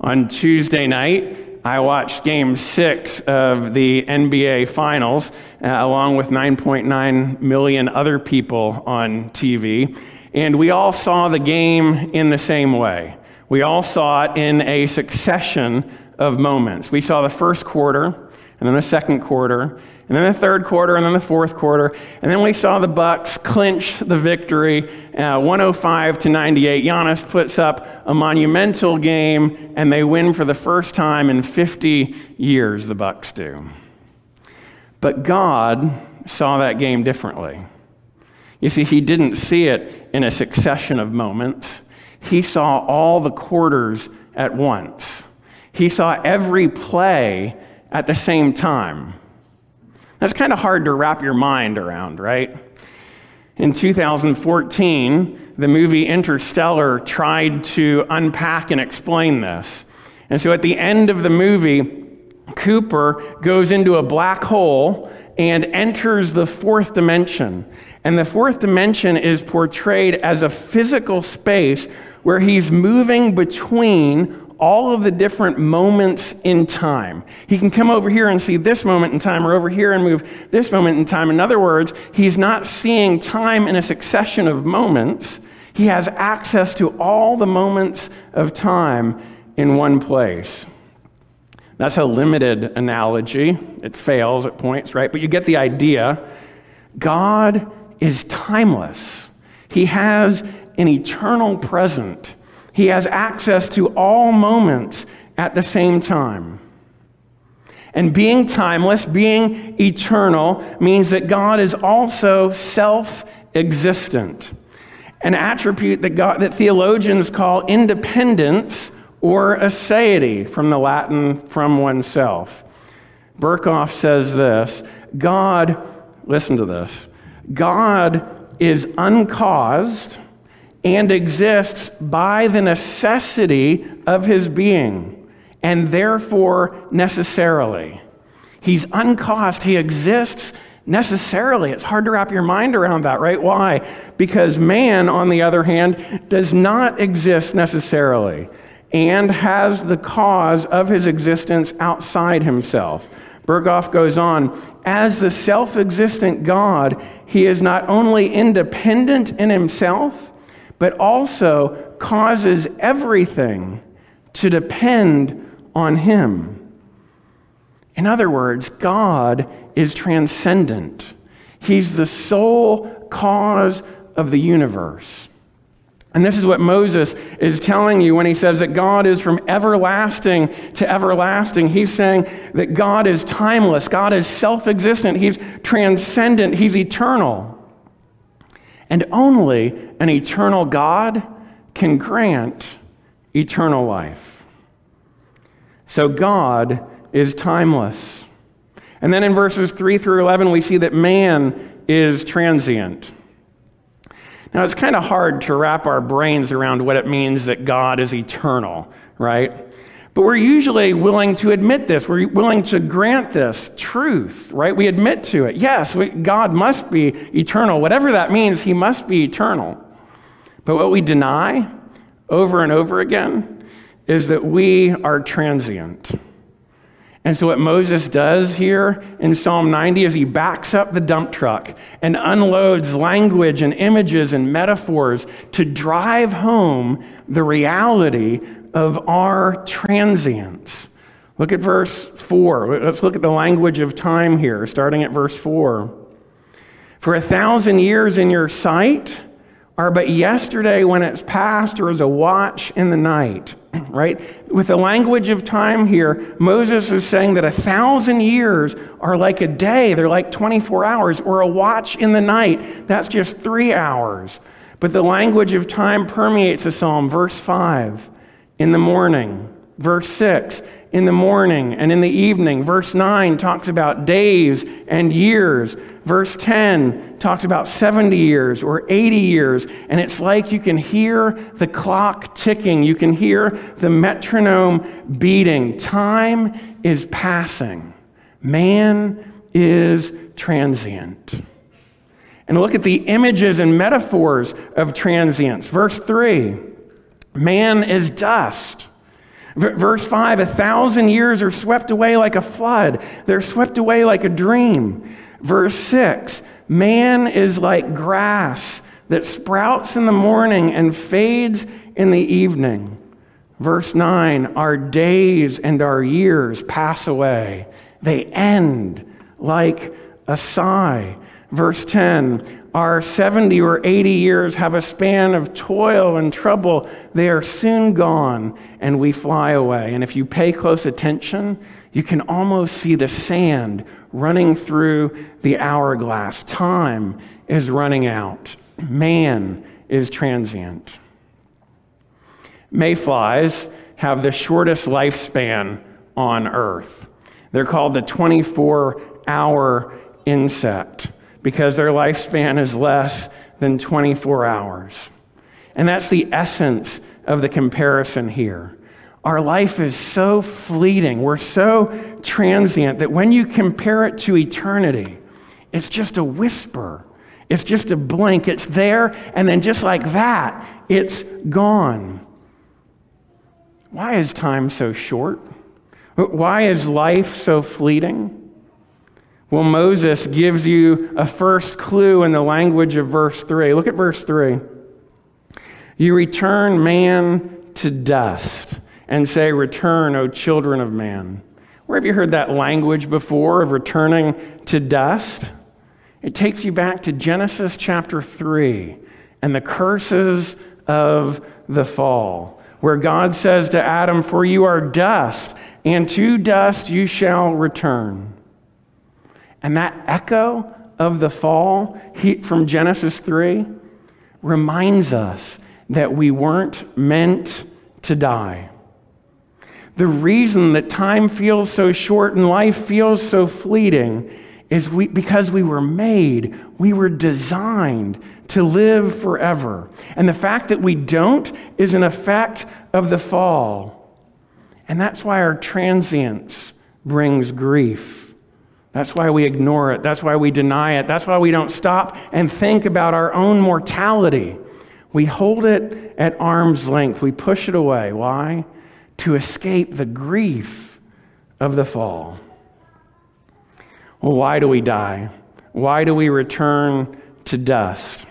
On 0.00 0.28
Tuesday 0.28 0.86
night, 0.86 1.49
I 1.62 1.80
watched 1.80 2.24
game 2.24 2.56
six 2.56 3.20
of 3.20 3.74
the 3.74 4.02
NBA 4.04 4.70
Finals, 4.70 5.30
uh, 5.62 5.66
along 5.66 6.16
with 6.16 6.28
9.9 6.28 7.38
million 7.42 7.86
other 7.86 8.18
people 8.18 8.82
on 8.86 9.28
TV. 9.30 9.94
And 10.32 10.58
we 10.58 10.70
all 10.70 10.90
saw 10.90 11.28
the 11.28 11.38
game 11.38 12.12
in 12.14 12.30
the 12.30 12.38
same 12.38 12.72
way. 12.72 13.14
We 13.50 13.60
all 13.60 13.82
saw 13.82 14.24
it 14.24 14.38
in 14.38 14.62
a 14.62 14.86
succession 14.86 15.98
of 16.18 16.38
moments. 16.38 16.90
We 16.90 17.02
saw 17.02 17.20
the 17.20 17.28
first 17.28 17.66
quarter, 17.66 18.06
and 18.06 18.66
then 18.66 18.74
the 18.74 18.80
second 18.80 19.20
quarter, 19.20 19.80
and 20.10 20.16
then 20.16 20.32
the 20.32 20.36
third 20.36 20.64
quarter, 20.64 20.96
and 20.96 21.06
then 21.06 21.12
the 21.12 21.20
fourth 21.20 21.54
quarter, 21.54 21.94
and 22.20 22.28
then 22.28 22.42
we 22.42 22.52
saw 22.52 22.80
the 22.80 22.88
Bucks 22.88 23.38
clinch 23.38 24.00
the 24.00 24.18
victory, 24.18 24.90
uh, 25.14 25.38
105 25.38 26.18
to 26.18 26.28
98. 26.28 26.84
Giannis 26.84 27.26
puts 27.28 27.60
up 27.60 27.86
a 28.06 28.12
monumental 28.12 28.98
game, 28.98 29.72
and 29.76 29.92
they 29.92 30.02
win 30.02 30.34
for 30.34 30.44
the 30.44 30.52
first 30.52 30.96
time 30.96 31.30
in 31.30 31.44
50 31.44 32.16
years. 32.36 32.88
The 32.88 32.94
Bucks 32.96 33.30
do, 33.30 33.68
but 35.00 35.22
God 35.22 35.92
saw 36.26 36.58
that 36.58 36.80
game 36.80 37.04
differently. 37.04 37.64
You 38.58 38.68
see, 38.68 38.82
He 38.82 39.00
didn't 39.00 39.36
see 39.36 39.68
it 39.68 40.10
in 40.12 40.24
a 40.24 40.30
succession 40.32 40.98
of 40.98 41.12
moments. 41.12 41.82
He 42.18 42.42
saw 42.42 42.84
all 42.84 43.20
the 43.20 43.30
quarters 43.30 44.08
at 44.34 44.56
once. 44.56 45.22
He 45.70 45.88
saw 45.88 46.20
every 46.24 46.68
play 46.68 47.56
at 47.92 48.08
the 48.08 48.14
same 48.16 48.52
time. 48.52 49.14
That's 50.20 50.34
kind 50.34 50.52
of 50.52 50.58
hard 50.58 50.84
to 50.84 50.92
wrap 50.92 51.22
your 51.22 51.32
mind 51.32 51.78
around, 51.78 52.20
right? 52.20 52.54
In 53.56 53.72
2014, 53.72 55.54
the 55.56 55.66
movie 55.66 56.06
Interstellar 56.06 57.00
tried 57.00 57.64
to 57.64 58.04
unpack 58.10 58.70
and 58.70 58.80
explain 58.80 59.40
this. 59.40 59.84
And 60.28 60.40
so 60.40 60.52
at 60.52 60.60
the 60.60 60.78
end 60.78 61.08
of 61.08 61.22
the 61.22 61.30
movie, 61.30 62.06
Cooper 62.54 63.38
goes 63.42 63.72
into 63.72 63.96
a 63.96 64.02
black 64.02 64.44
hole 64.44 65.10
and 65.38 65.64
enters 65.64 66.34
the 66.34 66.46
fourth 66.46 66.92
dimension. 66.92 67.64
And 68.04 68.18
the 68.18 68.24
fourth 68.24 68.60
dimension 68.60 69.16
is 69.16 69.40
portrayed 69.40 70.16
as 70.16 70.42
a 70.42 70.50
physical 70.50 71.22
space 71.22 71.86
where 72.24 72.40
he's 72.40 72.70
moving 72.70 73.34
between 73.34 74.39
all 74.60 74.92
of 74.92 75.02
the 75.02 75.10
different 75.10 75.58
moments 75.58 76.34
in 76.44 76.66
time. 76.66 77.24
He 77.46 77.58
can 77.58 77.70
come 77.70 77.90
over 77.90 78.10
here 78.10 78.28
and 78.28 78.40
see 78.40 78.56
this 78.56 78.84
moment 78.84 79.14
in 79.14 79.18
time, 79.18 79.46
or 79.46 79.54
over 79.54 79.68
here 79.68 79.94
and 79.94 80.04
move 80.04 80.28
this 80.50 80.70
moment 80.70 80.98
in 80.98 81.04
time. 81.04 81.30
In 81.30 81.40
other 81.40 81.58
words, 81.58 81.92
he's 82.12 82.36
not 82.36 82.66
seeing 82.66 83.18
time 83.18 83.66
in 83.66 83.76
a 83.76 83.82
succession 83.82 84.46
of 84.46 84.64
moments. 84.66 85.40
He 85.72 85.86
has 85.86 86.08
access 86.08 86.74
to 86.74 86.90
all 86.98 87.36
the 87.36 87.46
moments 87.46 88.10
of 88.34 88.52
time 88.52 89.20
in 89.56 89.76
one 89.76 89.98
place. 89.98 90.66
That's 91.78 91.96
a 91.96 92.04
limited 92.04 92.64
analogy. 92.76 93.58
It 93.82 93.96
fails 93.96 94.44
at 94.44 94.58
points, 94.58 94.94
right? 94.94 95.10
But 95.10 95.22
you 95.22 95.28
get 95.28 95.46
the 95.46 95.56
idea. 95.56 96.28
God 96.98 97.72
is 98.00 98.24
timeless. 98.24 99.28
He 99.70 99.86
has 99.86 100.42
an 100.76 100.88
eternal 100.88 101.56
present. 101.56 102.34
He 102.72 102.86
has 102.86 103.06
access 103.06 103.68
to 103.70 103.88
all 103.96 104.32
moments 104.32 105.06
at 105.36 105.54
the 105.54 105.62
same 105.62 106.00
time. 106.00 106.60
And 107.92 108.12
being 108.12 108.46
timeless, 108.46 109.04
being 109.04 109.80
eternal, 109.80 110.64
means 110.80 111.10
that 111.10 111.26
God 111.26 111.58
is 111.58 111.74
also 111.74 112.52
self 112.52 113.24
existent. 113.54 114.52
An 115.22 115.34
attribute 115.34 116.00
that, 116.02 116.10
God, 116.10 116.40
that 116.40 116.54
theologians 116.54 117.30
call 117.30 117.66
independence 117.66 118.90
or 119.20 119.58
aseity, 119.58 120.48
from 120.48 120.70
the 120.70 120.78
Latin 120.78 121.40
from 121.48 121.78
oneself. 121.78 122.64
Berkhof 123.38 123.92
says 123.92 124.34
this 124.34 124.82
God, 125.18 125.76
listen 126.26 126.56
to 126.56 126.64
this, 126.64 127.06
God 127.52 128.54
is 128.60 128.86
uncaused 128.98 130.18
and 130.84 131.10
exists 131.10 131.90
by 132.00 132.48
the 132.48 132.62
necessity 132.62 133.86
of 134.06 134.24
his 134.24 134.48
being, 134.48 135.28
and 135.62 135.88
therefore 135.88 136.88
necessarily. 136.90 138.00
He's 138.60 138.86
uncaused, 138.92 139.62
he 139.62 139.76
exists 139.76 140.52
necessarily. 140.86 141.70
It's 141.70 141.84
hard 141.84 142.04
to 142.06 142.10
wrap 142.10 142.30
your 142.30 142.42
mind 142.42 142.74
around 142.74 143.04
that, 143.04 143.20
right? 143.20 143.40
Why? 143.40 143.86
Because 144.16 144.58
man, 144.58 145.08
on 145.08 145.28
the 145.28 145.42
other 145.42 145.62
hand, 145.62 146.28
does 146.28 146.52
not 146.52 147.00
exist 147.00 147.54
necessarily 147.54 148.48
and 148.92 149.30
has 149.30 149.84
the 149.84 149.96
cause 149.96 150.66
of 150.66 150.88
his 150.88 151.06
existence 151.06 151.72
outside 151.78 152.42
himself. 152.42 153.06
Berkhof 153.46 153.92
goes 153.92 154.18
on, 154.18 154.78
as 154.84 155.20
the 155.20 155.30
self 155.30 155.76
existent 155.76 156.44
God, 156.44 157.04
he 157.26 157.46
is 157.46 157.62
not 157.62 157.88
only 157.88 158.32
independent 158.32 159.30
in 159.38 159.50
himself, 159.50 160.29
but 160.80 160.98
also 160.98 161.94
causes 162.00 162.66
everything 162.80 163.80
to 164.32 164.50
depend 164.50 165.68
on 165.76 165.94
Him. 165.94 166.72
In 167.94 168.06
other 168.06 168.30
words, 168.30 168.70
God 168.70 169.46
is 169.76 169.94
transcendent, 169.94 171.04
He's 171.60 171.94
the 171.94 172.06
sole 172.06 173.06
cause 173.10 173.82
of 174.16 174.30
the 174.30 174.40
universe. 174.40 175.28
And 176.12 176.24
this 176.24 176.36
is 176.36 176.44
what 176.44 176.58
Moses 176.58 177.14
is 177.38 177.60
telling 177.60 178.00
you 178.00 178.16
when 178.16 178.26
he 178.26 178.34
says 178.34 178.58
that 178.58 178.74
God 178.74 179.06
is 179.06 179.20
from 179.20 179.38
everlasting 179.46 180.48
to 180.74 180.90
everlasting. 180.90 181.68
He's 181.68 181.92
saying 181.92 182.26
that 182.54 182.74
God 182.74 183.06
is 183.06 183.22
timeless, 183.24 183.86
God 183.86 184.12
is 184.12 184.26
self 184.26 184.66
existent, 184.66 185.18
He's 185.18 185.38
transcendent, 185.62 186.54
He's 186.54 186.74
eternal. 186.74 187.59
And 188.90 189.04
only 189.12 189.88
an 190.00 190.10
eternal 190.10 190.64
God 190.64 191.22
can 191.74 191.96
grant 191.96 192.66
eternal 193.34 193.86
life. 193.86 194.44
So 195.86 196.08
God 196.08 196.84
is 197.12 197.32
timeless. 197.34 198.24
And 199.00 199.14
then 199.14 199.24
in 199.24 199.34
verses 199.34 199.70
3 199.72 199.98
through 199.98 200.20
11, 200.20 200.50
we 200.50 200.60
see 200.60 200.76
that 200.78 200.92
man 200.92 201.82
is 201.88 202.24
transient. 202.24 203.10
Now, 204.52 204.64
it's 204.64 204.74
kind 204.74 204.96
of 204.96 205.04
hard 205.04 205.42
to 205.42 205.54
wrap 205.54 205.86
our 205.86 206.00
brains 206.00 206.50
around 206.50 206.84
what 206.84 206.96
it 206.96 207.06
means 207.06 207.46
that 207.46 207.64
God 207.64 208.00
is 208.00 208.12
eternal, 208.12 208.92
right? 209.16 209.69
But 210.12 210.22
we're 210.22 210.36
usually 210.36 210.92
willing 210.92 211.36
to 211.36 211.52
admit 211.52 211.86
this. 211.86 212.08
We're 212.08 212.28
willing 212.28 212.64
to 212.64 212.80
grant 212.80 213.32
this 213.32 213.70
truth, 213.76 214.50
right? 214.50 214.74
We 214.74 214.88
admit 214.88 215.22
to 215.24 215.44
it. 215.46 215.56
Yes, 215.56 215.94
we, 215.94 216.08
God 216.08 216.52
must 216.52 216.90
be 216.90 217.08
eternal. 217.38 217.80
Whatever 217.80 218.12
that 218.12 218.32
means, 218.32 218.60
he 218.60 218.72
must 218.72 219.06
be 219.06 219.22
eternal. 219.24 219.82
But 220.64 220.76
what 220.76 220.90
we 220.90 221.00
deny 221.00 221.70
over 222.28 222.64
and 222.64 222.72
over 222.72 223.00
again 223.00 223.64
is 224.06 224.28
that 224.28 224.44
we 224.44 224.90
are 224.90 225.20
transient. 225.20 226.10
And 227.22 227.36
so, 227.36 227.46
what 227.46 227.58
Moses 227.58 228.08
does 228.08 228.54
here 228.54 229.04
in 229.20 229.34
Psalm 229.34 229.70
90 229.70 230.06
is 230.06 230.14
he 230.14 230.24
backs 230.24 230.72
up 230.72 230.92
the 230.92 231.00
dump 231.00 231.30
truck 231.30 231.76
and 232.00 232.16
unloads 232.16 232.94
language 232.94 233.60
and 233.60 233.74
images 233.74 234.32
and 234.32 234.50
metaphors 234.50 235.26
to 235.52 235.64
drive 235.64 236.32
home 236.32 237.04
the 237.28 237.42
reality 237.42 238.40
of 238.74 239.08
our 239.08 239.64
transience. 239.64 240.72
Look 241.38 241.52
at 241.52 241.60
verse 241.60 242.10
4. 242.16 242.80
Let's 242.84 243.02
look 243.02 243.16
at 243.16 243.22
the 243.22 243.30
language 243.30 243.78
of 243.78 243.94
time 243.94 244.38
here, 244.38 244.66
starting 244.66 245.02
at 245.02 245.10
verse 245.10 245.34
4. 245.34 245.90
For 247.00 247.14
a 247.14 247.20
thousand 247.20 247.78
years 247.78 248.18
in 248.18 248.28
your 248.28 248.48
sight 248.48 249.20
are 249.78 249.90
but 249.90 250.10
yesterday 250.10 250.84
when 250.84 251.02
it's 251.02 251.22
past, 251.26 251.80
or 251.80 251.88
as 251.88 252.02
a 252.02 252.06
watch 252.06 252.70
in 252.76 252.90
the 252.90 252.96
night. 252.98 253.54
right? 253.88 254.52
With 254.52 254.66
the 254.66 254.76
language 254.76 255.30
of 255.30 255.42
time 255.42 255.86
here, 255.86 256.36
Moses 256.38 256.92
is 256.92 257.06
saying 257.06 257.32
that 257.34 257.46
a 257.46 257.50
thousand 257.50 258.20
years 258.20 258.74
are 259.00 259.16
like 259.16 259.40
a 259.40 259.46
day, 259.46 259.94
they're 259.94 260.08
like 260.08 260.30
24 260.30 260.84
hours, 260.84 261.20
or 261.22 261.40
a 261.40 261.46
watch 261.46 261.96
in 261.96 262.12
the 262.12 262.20
night, 262.20 262.86
that's 262.86 263.08
just 263.08 263.38
three 263.38 263.72
hours. 263.72 264.38
But 264.80 264.92
the 264.92 265.02
language 265.02 265.54
of 265.54 265.66
time 265.66 266.06
permeates 266.06 266.64
the 266.64 266.72
psalm. 266.72 267.08
Verse 267.08 267.34
5 267.34 268.10
in 268.60 268.72
the 268.72 268.78
morning. 268.78 269.48
Verse 269.78 270.06
6, 270.10 270.60
in 270.92 271.06
the 271.06 271.12
morning 271.12 271.72
and 271.72 271.90
in 271.90 272.02
the 272.02 272.08
evening. 272.08 272.62
Verse 272.62 272.94
9 272.94 273.38
talks 273.38 273.68
about 273.68 274.04
days 274.04 274.64
and 274.86 275.10
years. 275.10 275.74
Verse 276.04 276.36
10 276.36 277.18
talks 277.18 277.44
about 277.44 277.66
70 277.66 278.14
years 278.14 278.62
or 278.62 278.84
80 278.90 279.16
years. 279.16 279.66
And 279.88 279.98
it's 279.98 280.20
like 280.20 280.52
you 280.52 280.60
can 280.60 280.76
hear 280.76 281.32
the 281.54 281.66
clock 281.66 282.34
ticking, 282.34 282.82
you 282.82 282.94
can 282.94 283.14
hear 283.14 283.50
the 283.78 283.88
metronome 283.88 285.16
beating. 285.18 285.78
Time 285.78 286.76
is 286.82 287.06
passing, 287.06 287.94
man 288.42 289.42
is 289.54 290.12
transient. 290.36 291.42
And 292.46 292.60
look 292.60 292.74
at 292.74 292.82
the 292.82 292.96
images 292.96 293.58
and 293.58 293.78
metaphors 293.78 294.52
of 294.76 294.92
transience. 294.92 295.66
Verse 295.66 295.98
3 296.00 296.69
man 297.34 297.84
is 297.84 298.10
dust. 298.10 298.88
Verse 299.56 300.04
5 300.04 300.40
A 300.40 300.46
thousand 300.46 301.08
years 301.08 301.42
are 301.42 301.50
swept 301.50 301.90
away 301.90 302.16
like 302.16 302.36
a 302.36 302.42
flood, 302.42 303.02
they're 303.26 303.42
swept 303.42 303.78
away 303.78 304.04
like 304.04 304.24
a 304.24 304.28
dream. 304.28 305.16
Verse 305.40 305.74
6 305.74 306.42
Man 306.68 307.26
is 307.26 307.58
like 307.58 307.94
grass 307.94 308.82
that 309.08 309.26
sprouts 309.26 309.96
in 309.96 310.06
the 310.06 310.12
morning 310.12 310.72
and 310.72 310.94
fades 310.94 311.66
in 311.96 312.10
the 312.10 312.18
evening. 312.18 312.96
Verse 313.58 313.94
9 313.94 314.56
Our 314.56 314.76
days 314.76 315.58
and 315.58 315.82
our 315.82 316.02
years 316.02 316.62
pass 316.62 317.06
away, 317.06 317.66
they 318.02 318.24
end 318.26 319.04
like 319.38 319.92
a 320.26 320.36
sigh. 320.36 321.16
Verse 321.52 321.84
10 321.84 322.60
our 322.72 323.02
70 323.02 323.60
or 323.60 323.84
80 323.84 324.10
years 324.10 324.54
have 324.54 324.74
a 324.74 324.80
span 324.80 325.34
of 325.34 325.52
toil 325.54 326.18
and 326.18 326.32
trouble. 326.32 326.88
They 327.14 327.28
are 327.28 327.42
soon 327.42 327.94
gone 327.94 328.56
and 328.78 329.00
we 329.00 329.10
fly 329.10 329.52
away. 329.52 329.92
And 329.92 330.04
if 330.04 330.14
you 330.14 330.24
pay 330.24 330.52
close 330.52 330.86
attention, 330.86 331.58
you 331.92 332.04
can 332.04 332.20
almost 332.22 332.76
see 332.76 332.94
the 332.94 333.08
sand 333.08 333.84
running 334.12 334.54
through 334.54 335.26
the 335.42 335.58
hourglass. 335.58 336.44
Time 336.44 337.18
is 337.48 337.68
running 337.68 338.06
out, 338.06 338.54
man 338.88 339.64
is 339.88 340.08
transient. 340.08 340.98
Mayflies 342.70 343.68
have 343.96 344.22
the 344.22 344.30
shortest 344.30 344.86
lifespan 344.86 345.82
on 346.16 346.46
Earth. 346.46 347.06
They're 347.50 347.64
called 347.64 347.94
the 347.94 348.02
24 348.02 349.02
hour 349.26 349.98
insect 350.24 351.08
because 351.42 351.76
their 351.76 351.88
lifespan 351.88 352.60
is 352.60 352.74
less 352.74 353.28
than 353.58 353.78
24 353.78 354.46
hours. 354.46 354.94
And 355.74 355.88
that's 355.88 356.08
the 356.08 356.28
essence 356.32 357.00
of 357.24 357.40
the 357.40 357.48
comparison 357.48 358.28
here. 358.28 358.76
Our 359.22 359.40
life 359.40 359.80
is 359.80 359.94
so 359.94 360.40
fleeting, 360.40 361.22
we're 361.22 361.36
so 361.36 362.18
transient 362.22 363.00
that 363.00 363.12
when 363.12 363.32
you 363.32 363.46
compare 363.46 364.06
it 364.06 364.18
to 364.20 364.36
eternity, 364.36 365.18
it's 365.72 365.88
just 365.88 366.16
a 366.16 366.24
whisper. 366.24 367.04
It's 367.50 367.64
just 367.64 367.90
a 367.90 367.96
blink. 367.96 368.48
It's 368.48 368.64
there, 368.66 369.14
and 369.34 369.48
then 369.48 369.60
just 369.60 369.82
like 369.82 370.02
that, 370.12 370.84
it's 370.88 371.24
gone. 371.48 372.24
Why 373.90 374.14
is 374.14 374.32
time 374.32 374.70
so 374.70 374.92
short? 374.92 375.40
Why 376.14 376.68
is 376.68 376.86
life 376.86 377.36
so 377.36 377.60
fleeting? 377.60 378.39
Well, 379.50 379.64
Moses 379.64 380.28
gives 380.28 380.64
you 380.64 381.10
a 381.16 381.26
first 381.26 381.76
clue 381.76 382.22
in 382.22 382.30
the 382.30 382.40
language 382.40 382.94
of 382.94 383.08
verse 383.08 383.42
3. 383.42 383.74
Look 383.74 383.88
at 383.88 383.94
verse 383.94 384.22
3. 384.22 384.60
You 385.96 386.14
return 386.14 386.82
man 386.82 387.72
to 387.74 387.90
dust 387.90 388.78
and 389.08 389.28
say, 389.28 389.50
Return, 389.50 390.14
O 390.14 390.28
children 390.28 390.80
of 390.80 390.92
man. 390.92 391.42
Where 391.86 391.98
have 391.98 392.06
you 392.06 392.14
heard 392.14 392.30
that 392.30 392.50
language 392.50 393.10
before 393.10 393.60
of 393.62 393.72
returning 393.72 394.34
to 394.66 394.78
dust? 394.78 395.50
It 396.22 396.36
takes 396.36 396.62
you 396.62 396.70
back 396.70 397.02
to 397.02 397.12
Genesis 397.12 397.76
chapter 397.76 398.22
3 398.22 398.96
and 399.42 399.52
the 399.52 399.60
curses 399.60 400.54
of 400.86 401.44
the 401.68 401.84
fall, 401.84 402.62
where 402.80 402.96
God 402.96 403.34
says 403.34 403.68
to 403.70 403.82
Adam, 403.82 404.22
For 404.22 404.44
you 404.44 404.62
are 404.64 404.80
dust, 404.80 405.56
and 405.84 406.08
to 406.10 406.38
dust 406.38 406.88
you 406.88 407.08
shall 407.08 407.52
return. 407.52 408.32
And 409.62 409.76
that 409.76 410.04
echo 410.06 410.74
of 410.98 411.20
the 411.20 411.30
fall 411.30 412.00
from 412.42 412.66
Genesis 412.66 413.18
3 413.18 413.66
reminds 414.42 415.12
us 415.12 415.58
that 415.90 416.14
we 416.14 416.30
weren't 416.30 416.96
meant 416.96 417.64
to 418.02 418.14
die. 418.14 418.70
The 419.96 420.06
reason 420.06 420.72
that 420.74 420.88
time 420.88 421.28
feels 421.28 421.70
so 421.70 421.92
short 421.92 422.34
and 422.34 422.48
life 422.48 422.86
feels 422.86 423.20
so 423.20 423.46
fleeting 423.46 424.30
is 424.70 424.88
we, 424.88 425.08
because 425.08 425.50
we 425.50 425.62
were 425.62 425.80
made, 425.80 426.58
we 426.78 426.92
were 426.92 427.08
designed 427.08 428.22
to 428.48 428.62
live 428.62 429.20
forever. 429.20 429.90
And 430.16 430.28
the 430.28 430.32
fact 430.32 430.68
that 430.68 430.80
we 430.80 430.94
don't 430.94 431.52
is 431.76 431.92
an 431.94 432.02
effect 432.02 432.66
of 432.92 433.10
the 433.10 433.18
fall. 433.18 434.16
And 434.88 435.00
that's 435.00 435.24
why 435.24 435.40
our 435.40 435.56
transience 435.56 436.72
brings 437.04 437.52
grief. 437.52 438.19
That's 438.92 439.10
why 439.10 439.30
we 439.30 439.44
ignore 439.44 439.92
it. 439.92 440.02
That's 440.02 440.22
why 440.22 440.36
we 440.36 440.50
deny 440.50 440.98
it. 440.98 441.06
That's 441.06 441.26
why 441.26 441.38
we 441.38 441.50
don't 441.50 441.70
stop 441.70 442.16
and 442.32 442.50
think 442.50 442.86
about 442.86 443.14
our 443.14 443.32
own 443.32 443.60
mortality. 443.60 444.56
We 445.12 445.24
hold 445.24 445.64
it 445.64 446.14
at 446.18 446.40
arm's 446.40 446.88
length. 446.88 447.22
We 447.22 447.32
push 447.32 447.68
it 447.68 447.74
away. 447.74 448.12
Why? 448.12 448.64
To 449.18 449.36
escape 449.36 449.96
the 449.96 450.06
grief 450.06 451.00
of 451.60 451.76
the 451.76 451.84
fall. 451.84 452.38
Well, 454.20 454.32
why 454.32 454.58
do 454.58 454.66
we 454.66 454.80
die? 454.80 455.30
Why 455.72 456.04
do 456.04 456.14
we 456.14 456.28
return 456.28 457.20
to 457.46 457.56
dust? 457.56 458.26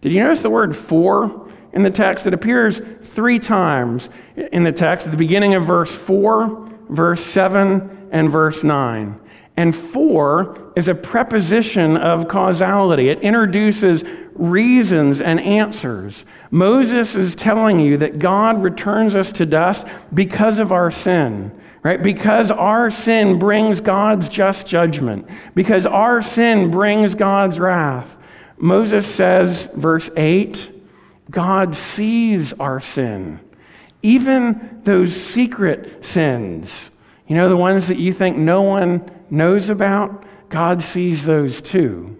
Did 0.00 0.12
you 0.12 0.20
notice 0.20 0.42
the 0.42 0.50
word 0.50 0.74
for 0.76 1.50
in 1.72 1.82
the 1.82 1.90
text? 1.90 2.26
It 2.26 2.34
appears 2.34 2.80
three 3.02 3.38
times 3.38 4.08
in 4.36 4.64
the 4.64 4.72
text 4.72 5.06
at 5.06 5.12
the 5.12 5.18
beginning 5.18 5.54
of 5.54 5.66
verse 5.66 5.90
4, 5.90 6.70
verse 6.88 7.24
7, 7.24 8.08
and 8.12 8.30
verse 8.30 8.64
9. 8.64 9.20
And 9.56 9.74
for 9.74 10.72
is 10.74 10.88
a 10.88 10.94
preposition 10.94 11.96
of 11.96 12.26
causality. 12.26 13.08
It 13.08 13.20
introduces 13.20 14.02
reasons 14.34 15.20
and 15.20 15.38
answers. 15.40 16.24
Moses 16.50 17.14
is 17.14 17.36
telling 17.36 17.78
you 17.78 17.98
that 17.98 18.18
God 18.18 18.62
returns 18.62 19.14
us 19.14 19.30
to 19.32 19.46
dust 19.46 19.86
because 20.12 20.58
of 20.58 20.72
our 20.72 20.90
sin, 20.90 21.52
right? 21.84 22.02
Because 22.02 22.50
our 22.50 22.90
sin 22.90 23.38
brings 23.38 23.80
God's 23.80 24.28
just 24.28 24.66
judgment, 24.66 25.28
because 25.54 25.86
our 25.86 26.20
sin 26.20 26.72
brings 26.72 27.14
God's 27.14 27.60
wrath. 27.60 28.16
Moses 28.56 29.06
says, 29.06 29.68
verse 29.74 30.10
8, 30.16 30.70
God 31.30 31.76
sees 31.76 32.52
our 32.54 32.80
sin, 32.80 33.38
even 34.02 34.80
those 34.82 35.14
secret 35.14 36.04
sins. 36.04 36.90
You 37.28 37.36
know, 37.36 37.48
the 37.48 37.56
ones 37.56 37.88
that 37.88 37.98
you 37.98 38.12
think 38.12 38.36
no 38.36 38.62
one 38.62 39.10
knows 39.34 39.70
about, 39.70 40.24
God 40.48 40.82
sees 40.82 41.24
those 41.24 41.60
too. 41.60 42.16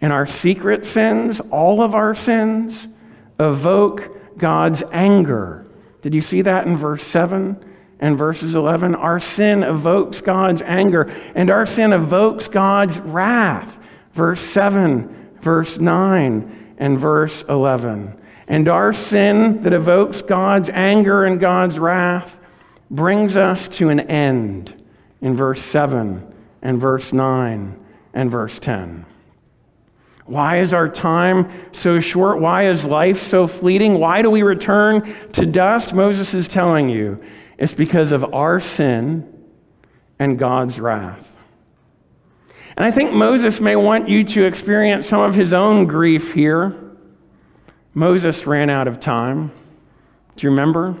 And 0.00 0.12
our 0.12 0.26
secret 0.26 0.84
sins, 0.84 1.40
all 1.50 1.82
of 1.82 1.94
our 1.94 2.14
sins, 2.14 2.88
evoke 3.40 4.38
God's 4.38 4.82
anger. 4.92 5.66
Did 6.02 6.14
you 6.14 6.20
see 6.20 6.42
that 6.42 6.66
in 6.66 6.76
verse 6.76 7.04
7 7.04 7.64
and 8.00 8.18
verses 8.18 8.54
11? 8.54 8.94
Our 8.94 9.18
sin 9.18 9.62
evokes 9.62 10.20
God's 10.20 10.62
anger, 10.62 11.02
and 11.34 11.50
our 11.50 11.66
sin 11.66 11.92
evokes 11.92 12.48
God's 12.48 12.98
wrath. 13.00 13.78
Verse 14.12 14.40
7, 14.40 15.36
verse 15.40 15.78
9, 15.78 16.74
and 16.78 16.98
verse 16.98 17.44
11. 17.48 18.14
And 18.46 18.68
our 18.68 18.92
sin 18.92 19.62
that 19.62 19.72
evokes 19.72 20.22
God's 20.22 20.70
anger 20.70 21.24
and 21.24 21.38
God's 21.38 21.78
wrath 21.78 22.36
brings 22.90 23.36
us 23.36 23.68
to 23.68 23.90
an 23.90 24.00
end 24.00 24.78
in 25.20 25.36
verse 25.36 25.60
7 25.62 26.34
and 26.62 26.80
verse 26.80 27.12
9 27.12 27.84
and 28.14 28.30
verse 28.30 28.58
10. 28.58 29.04
Why 30.26 30.58
is 30.58 30.74
our 30.74 30.88
time 30.88 31.50
so 31.72 32.00
short? 32.00 32.38
Why 32.40 32.68
is 32.68 32.84
life 32.84 33.22
so 33.22 33.46
fleeting? 33.46 33.98
Why 33.98 34.20
do 34.20 34.30
we 34.30 34.42
return 34.42 35.14
to 35.32 35.46
dust? 35.46 35.94
Moses 35.94 36.34
is 36.34 36.46
telling 36.46 36.90
you 36.90 37.22
it's 37.56 37.72
because 37.72 38.12
of 38.12 38.34
our 38.34 38.60
sin 38.60 39.26
and 40.18 40.38
God's 40.38 40.78
wrath. 40.78 41.26
And 42.76 42.84
I 42.84 42.90
think 42.90 43.12
Moses 43.12 43.58
may 43.58 43.74
want 43.74 44.08
you 44.08 44.22
to 44.22 44.44
experience 44.44 45.08
some 45.08 45.20
of 45.20 45.34
his 45.34 45.52
own 45.52 45.86
grief 45.86 46.32
here. 46.32 46.76
Moses 47.94 48.46
ran 48.46 48.70
out 48.70 48.86
of 48.86 49.00
time. 49.00 49.50
Do 50.36 50.46
you 50.46 50.50
remember? 50.50 50.96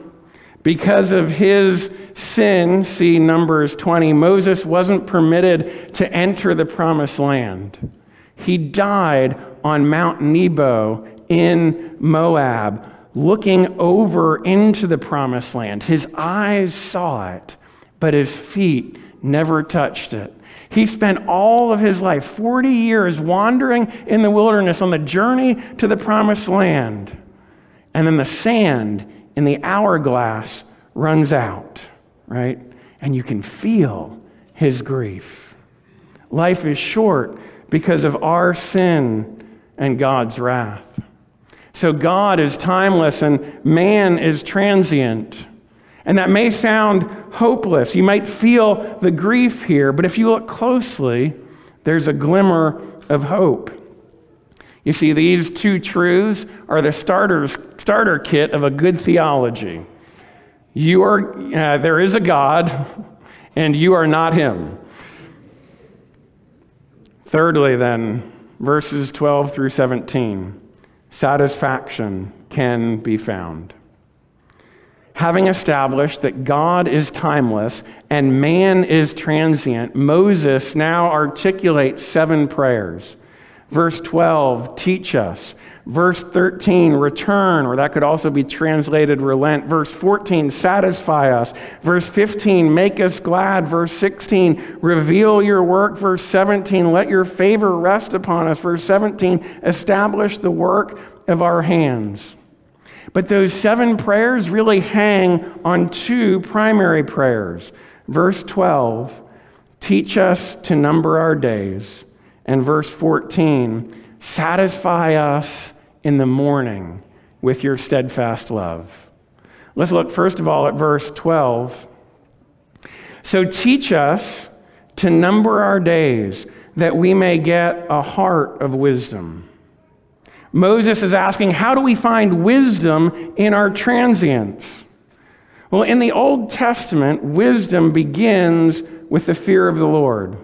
Because 0.62 1.12
of 1.12 1.30
his 1.30 1.90
sin, 2.14 2.82
see 2.84 3.18
Numbers 3.18 3.74
20, 3.76 4.12
Moses 4.12 4.64
wasn't 4.64 5.06
permitted 5.06 5.94
to 5.94 6.12
enter 6.12 6.54
the 6.54 6.66
promised 6.66 7.18
land. 7.18 7.92
He 8.36 8.58
died 8.58 9.38
on 9.64 9.88
Mount 9.88 10.20
Nebo 10.20 11.06
in 11.28 11.96
Moab, 11.98 12.86
looking 13.14 13.78
over 13.80 14.44
into 14.44 14.86
the 14.86 14.98
promised 14.98 15.54
land. 15.54 15.82
His 15.82 16.06
eyes 16.14 16.74
saw 16.74 17.32
it, 17.32 17.56
but 18.00 18.14
his 18.14 18.30
feet 18.30 18.98
never 19.22 19.62
touched 19.62 20.12
it. 20.12 20.34
He 20.70 20.86
spent 20.86 21.26
all 21.26 21.72
of 21.72 21.80
his 21.80 22.00
life, 22.00 22.24
40 22.24 22.68
years, 22.68 23.20
wandering 23.20 23.90
in 24.06 24.22
the 24.22 24.30
wilderness 24.30 24.82
on 24.82 24.90
the 24.90 24.98
journey 24.98 25.56
to 25.78 25.88
the 25.88 25.96
promised 25.96 26.48
land. 26.48 27.16
And 27.94 28.06
then 28.06 28.16
the 28.16 28.24
sand 28.24 29.10
and 29.38 29.46
the 29.46 29.62
hourglass 29.62 30.64
runs 30.94 31.32
out, 31.32 31.80
right? 32.26 32.58
And 33.00 33.14
you 33.14 33.22
can 33.22 33.40
feel 33.40 34.18
his 34.52 34.82
grief. 34.82 35.54
Life 36.32 36.64
is 36.64 36.76
short 36.76 37.38
because 37.70 38.02
of 38.02 38.20
our 38.24 38.52
sin 38.52 39.60
and 39.76 39.96
God's 39.96 40.40
wrath. 40.40 40.82
So 41.72 41.92
God 41.92 42.40
is 42.40 42.56
timeless 42.56 43.22
and 43.22 43.64
man 43.64 44.18
is 44.18 44.42
transient. 44.42 45.46
And 46.04 46.18
that 46.18 46.30
may 46.30 46.50
sound 46.50 47.04
hopeless. 47.32 47.94
You 47.94 48.02
might 48.02 48.26
feel 48.26 48.98
the 48.98 49.12
grief 49.12 49.62
here, 49.62 49.92
but 49.92 50.04
if 50.04 50.18
you 50.18 50.30
look 50.30 50.48
closely, 50.48 51.32
there's 51.84 52.08
a 52.08 52.12
glimmer 52.12 52.82
of 53.08 53.22
hope. 53.22 53.70
You 54.88 54.94
see, 54.94 55.12
these 55.12 55.50
two 55.50 55.78
truths 55.78 56.46
are 56.66 56.80
the 56.80 56.92
starters, 56.92 57.58
starter 57.76 58.18
kit 58.18 58.52
of 58.52 58.64
a 58.64 58.70
good 58.70 58.98
theology. 58.98 59.84
You 60.72 61.02
are, 61.02 61.36
uh, 61.54 61.76
there 61.76 62.00
is 62.00 62.14
a 62.14 62.20
God, 62.20 62.86
and 63.54 63.76
you 63.76 63.92
are 63.92 64.06
not 64.06 64.32
him. 64.32 64.78
Thirdly, 67.26 67.76
then, 67.76 68.32
verses 68.60 69.12
12 69.12 69.52
through 69.52 69.68
17 69.68 70.58
satisfaction 71.10 72.32
can 72.48 72.96
be 72.96 73.18
found. 73.18 73.74
Having 75.12 75.48
established 75.48 76.22
that 76.22 76.44
God 76.44 76.88
is 76.88 77.10
timeless 77.10 77.82
and 78.08 78.40
man 78.40 78.84
is 78.84 79.12
transient, 79.12 79.94
Moses 79.94 80.74
now 80.74 81.10
articulates 81.10 82.02
seven 82.02 82.48
prayers. 82.48 83.16
Verse 83.70 84.00
12, 84.00 84.76
teach 84.76 85.14
us. 85.14 85.54
Verse 85.84 86.22
13, 86.22 86.92
return, 86.92 87.66
or 87.66 87.76
that 87.76 87.92
could 87.92 88.02
also 88.02 88.28
be 88.30 88.44
translated 88.44 89.20
relent. 89.20 89.66
Verse 89.66 89.90
14, 89.90 90.50
satisfy 90.50 91.32
us. 91.32 91.52
Verse 91.82 92.06
15, 92.06 92.72
make 92.72 93.00
us 93.00 93.20
glad. 93.20 93.68
Verse 93.68 93.92
16, 93.92 94.78
reveal 94.80 95.42
your 95.42 95.62
work. 95.62 95.96
Verse 95.96 96.22
17, 96.22 96.92
let 96.92 97.08
your 97.08 97.24
favor 97.24 97.76
rest 97.76 98.14
upon 98.14 98.48
us. 98.48 98.58
Verse 98.58 98.84
17, 98.84 99.60
establish 99.62 100.38
the 100.38 100.50
work 100.50 100.98
of 101.26 101.42
our 101.42 101.62
hands. 101.62 102.36
But 103.12 103.28
those 103.28 103.52
seven 103.52 103.96
prayers 103.96 104.50
really 104.50 104.80
hang 104.80 105.60
on 105.64 105.88
two 105.88 106.40
primary 106.40 107.04
prayers. 107.04 107.72
Verse 108.06 108.42
12, 108.44 109.18
teach 109.80 110.16
us 110.16 110.56
to 110.64 110.76
number 110.76 111.18
our 111.18 111.34
days. 111.34 112.04
And 112.48 112.64
verse 112.64 112.88
14, 112.88 114.16
satisfy 114.20 115.14
us 115.14 115.74
in 116.02 116.16
the 116.16 116.26
morning 116.26 117.02
with 117.42 117.62
your 117.62 117.76
steadfast 117.76 118.50
love. 118.50 118.90
Let's 119.76 119.92
look 119.92 120.10
first 120.10 120.40
of 120.40 120.48
all 120.48 120.66
at 120.66 120.74
verse 120.74 121.10
12. 121.14 121.86
So 123.22 123.44
teach 123.44 123.92
us 123.92 124.48
to 124.96 125.10
number 125.10 125.62
our 125.62 125.78
days 125.78 126.46
that 126.76 126.96
we 126.96 127.12
may 127.12 127.36
get 127.36 127.86
a 127.90 128.00
heart 128.00 128.62
of 128.62 128.74
wisdom. 128.74 129.46
Moses 130.50 131.02
is 131.02 131.12
asking, 131.12 131.50
How 131.50 131.74
do 131.74 131.82
we 131.82 131.94
find 131.94 132.42
wisdom 132.42 133.34
in 133.36 133.52
our 133.52 133.68
transience? 133.68 134.64
Well, 135.70 135.82
in 135.82 135.98
the 135.98 136.12
Old 136.12 136.48
Testament, 136.48 137.22
wisdom 137.22 137.92
begins 137.92 138.82
with 139.10 139.26
the 139.26 139.34
fear 139.34 139.68
of 139.68 139.76
the 139.76 139.86
Lord. 139.86 140.38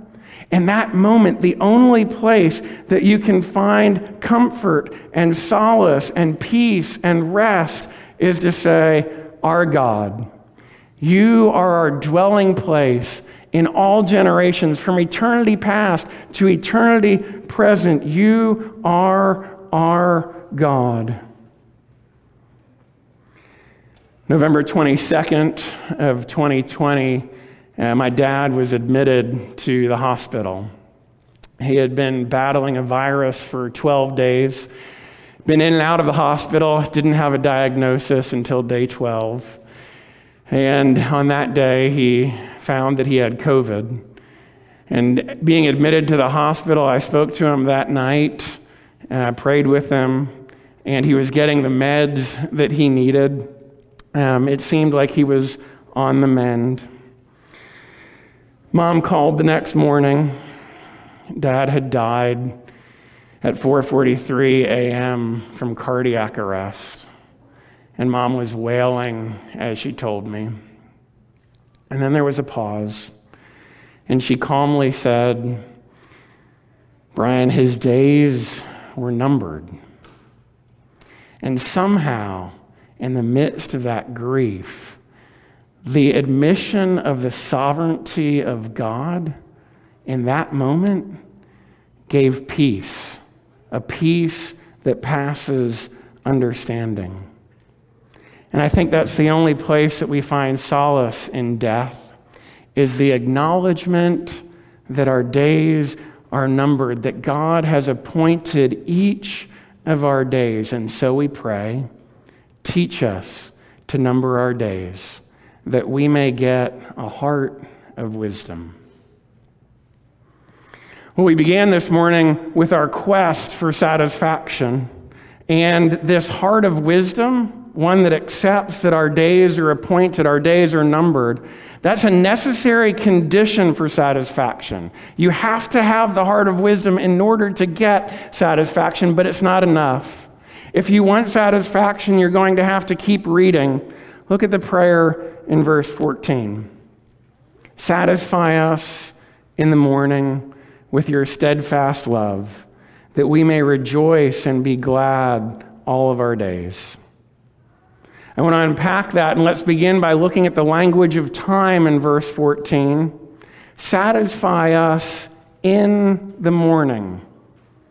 In 0.50 0.66
that 0.66 0.94
moment, 0.94 1.40
the 1.40 1.56
only 1.56 2.04
place 2.04 2.60
that 2.88 3.02
you 3.04 3.18
can 3.18 3.40
find 3.40 4.20
comfort 4.20 4.92
and 5.12 5.36
solace 5.36 6.10
and 6.16 6.38
peace 6.38 6.98
and 7.02 7.32
rest 7.34 7.88
is 8.18 8.40
to 8.40 8.50
say, 8.50 9.10
Our 9.42 9.64
God, 9.64 10.30
you 10.98 11.50
are 11.54 11.70
our 11.70 11.90
dwelling 11.92 12.54
place 12.54 13.22
in 13.52 13.66
all 13.66 14.02
generations, 14.02 14.78
from 14.78 14.98
eternity 15.00 15.56
past 15.56 16.06
to 16.32 16.48
eternity 16.48 17.18
present. 17.18 18.04
You 18.04 18.80
are 18.84 19.58
our 19.72 20.46
God. 20.54 21.20
November 24.28 24.62
22nd 24.62 25.60
of 25.98 26.26
2020 26.28 27.28
uh, 27.80 27.94
my 27.94 28.10
dad 28.10 28.54
was 28.54 28.74
admitted 28.74 29.56
to 29.56 29.88
the 29.88 29.96
hospital. 29.96 30.68
He 31.58 31.76
had 31.76 31.96
been 31.96 32.28
battling 32.28 32.76
a 32.76 32.82
virus 32.82 33.42
for 33.42 33.70
12 33.70 34.14
days, 34.14 34.68
been 35.46 35.62
in 35.62 35.72
and 35.72 35.82
out 35.82 35.98
of 35.98 36.04
the 36.04 36.12
hospital, 36.12 36.82
didn't 36.82 37.14
have 37.14 37.32
a 37.32 37.38
diagnosis 37.38 38.34
until 38.34 38.62
day 38.62 38.86
12. 38.86 39.58
And 40.50 40.98
on 40.98 41.28
that 41.28 41.54
day, 41.54 41.88
he 41.88 42.34
found 42.60 42.98
that 42.98 43.06
he 43.06 43.16
had 43.16 43.38
COVID. 43.38 44.04
And 44.88 45.40
being 45.42 45.66
admitted 45.66 46.06
to 46.08 46.18
the 46.18 46.28
hospital, 46.28 46.84
I 46.84 46.98
spoke 46.98 47.34
to 47.36 47.46
him 47.46 47.64
that 47.64 47.88
night, 47.88 48.44
and 49.08 49.22
I 49.22 49.30
prayed 49.30 49.66
with 49.66 49.88
him, 49.88 50.28
and 50.84 51.06
he 51.06 51.14
was 51.14 51.30
getting 51.30 51.62
the 51.62 51.70
meds 51.70 52.50
that 52.50 52.72
he 52.72 52.90
needed. 52.90 53.48
Um, 54.12 54.48
it 54.48 54.60
seemed 54.60 54.92
like 54.92 55.10
he 55.10 55.24
was 55.24 55.56
on 55.94 56.20
the 56.20 56.26
mend. 56.26 56.86
Mom 58.72 59.02
called 59.02 59.36
the 59.36 59.42
next 59.42 59.74
morning. 59.74 60.38
Dad 61.40 61.68
had 61.68 61.90
died 61.90 62.52
at 63.42 63.56
4:43 63.56 64.64
a.m. 64.64 65.42
from 65.56 65.74
cardiac 65.74 66.38
arrest. 66.38 67.04
And 67.98 68.08
mom 68.08 68.34
was 68.34 68.54
wailing 68.54 69.34
as 69.54 69.78
she 69.78 69.92
told 69.92 70.26
me. 70.26 70.50
And 71.90 72.00
then 72.00 72.12
there 72.12 72.22
was 72.22 72.38
a 72.38 72.44
pause. 72.44 73.10
And 74.08 74.22
she 74.22 74.36
calmly 74.36 74.92
said, 74.92 75.64
Brian, 77.16 77.50
his 77.50 77.76
days 77.76 78.62
were 78.94 79.10
numbered. 79.10 79.68
And 81.42 81.60
somehow, 81.60 82.52
in 83.00 83.14
the 83.14 83.22
midst 83.22 83.74
of 83.74 83.82
that 83.82 84.14
grief, 84.14 84.89
the 85.84 86.12
admission 86.12 86.98
of 86.98 87.22
the 87.22 87.30
sovereignty 87.30 88.40
of 88.40 88.74
God 88.74 89.34
in 90.06 90.24
that 90.24 90.52
moment 90.52 91.18
gave 92.08 92.46
peace, 92.46 93.18
a 93.70 93.80
peace 93.80 94.54
that 94.84 95.00
passes 95.00 95.88
understanding. 96.26 97.26
And 98.52 98.60
I 98.60 98.68
think 98.68 98.90
that's 98.90 99.16
the 99.16 99.30
only 99.30 99.54
place 99.54 100.00
that 100.00 100.08
we 100.08 100.20
find 100.20 100.58
solace 100.58 101.28
in 101.28 101.58
death 101.58 101.96
is 102.74 102.98
the 102.98 103.12
acknowledgement 103.12 104.42
that 104.88 105.06
our 105.08 105.22
days 105.22 105.96
are 106.32 106.48
numbered, 106.48 107.02
that 107.04 107.22
God 107.22 107.64
has 107.64 107.88
appointed 107.88 108.82
each 108.86 109.48
of 109.86 110.04
our 110.04 110.24
days. 110.24 110.72
And 110.72 110.90
so 110.90 111.14
we 111.14 111.28
pray, 111.28 111.84
teach 112.64 113.02
us 113.02 113.50
to 113.88 113.98
number 113.98 114.38
our 114.38 114.54
days, 114.54 115.20
that 115.66 115.88
we 115.88 116.08
may 116.08 116.30
get 116.32 116.74
a 116.96 117.08
heart 117.08 117.62
of 117.96 118.14
wisdom. 118.14 118.74
Well, 121.16 121.24
we 121.24 121.34
began 121.34 121.70
this 121.70 121.90
morning 121.90 122.52
with 122.54 122.72
our 122.72 122.88
quest 122.88 123.52
for 123.52 123.72
satisfaction 123.72 124.88
and 125.48 125.92
this 125.92 126.28
heart 126.28 126.64
of 126.64 126.80
wisdom 126.80 127.60
one 127.72 128.02
that 128.02 128.12
accepts 128.12 128.82
that 128.82 128.92
our 128.92 129.08
days 129.08 129.58
are 129.58 129.70
appointed, 129.70 130.26
our 130.26 130.40
days 130.40 130.74
are 130.74 130.84
numbered. 130.84 131.48
That's 131.82 132.04
a 132.04 132.10
necessary 132.10 132.92
condition 132.92 133.74
for 133.74 133.88
satisfaction. 133.88 134.90
You 135.16 135.30
have 135.30 135.70
to 135.70 135.82
have 135.82 136.14
the 136.14 136.24
heart 136.24 136.48
of 136.48 136.60
wisdom 136.60 136.98
in 136.98 137.20
order 137.20 137.50
to 137.50 137.66
get 137.66 138.34
satisfaction, 138.34 139.14
but 139.14 139.26
it's 139.26 139.40
not 139.40 139.62
enough. 139.62 140.28
If 140.72 140.90
you 140.90 141.02
want 141.02 141.28
satisfaction, 141.28 142.18
you're 142.18 142.30
going 142.30 142.56
to 142.56 142.64
have 142.64 142.86
to 142.86 142.96
keep 142.96 143.26
reading. 143.26 143.92
Look 144.28 144.42
at 144.42 144.50
the 144.50 144.58
prayer 144.58 145.38
in 145.50 145.64
verse 145.64 145.88
14. 145.88 146.70
Satisfy 147.76 148.56
us 148.72 149.12
in 149.58 149.70
the 149.70 149.76
morning 149.76 150.54
with 150.92 151.08
your 151.08 151.26
steadfast 151.26 152.06
love, 152.06 152.66
that 153.14 153.26
we 153.26 153.42
may 153.42 153.60
rejoice 153.60 154.46
and 154.46 154.62
be 154.62 154.76
glad 154.76 155.66
all 155.86 156.12
of 156.12 156.20
our 156.20 156.36
days. 156.36 156.78
I 158.36 158.42
want 158.42 158.54
to 158.54 158.58
unpack 158.58 159.12
that, 159.12 159.36
and 159.36 159.44
let's 159.44 159.60
begin 159.60 160.00
by 160.00 160.12
looking 160.12 160.46
at 160.46 160.54
the 160.54 160.64
language 160.64 161.16
of 161.16 161.32
time 161.32 161.88
in 161.88 161.98
verse 161.98 162.28
14. 162.28 163.12
Satisfy 163.76 164.72
us 164.72 165.28
in 165.64 166.36
the 166.38 166.52
morning. 166.52 167.20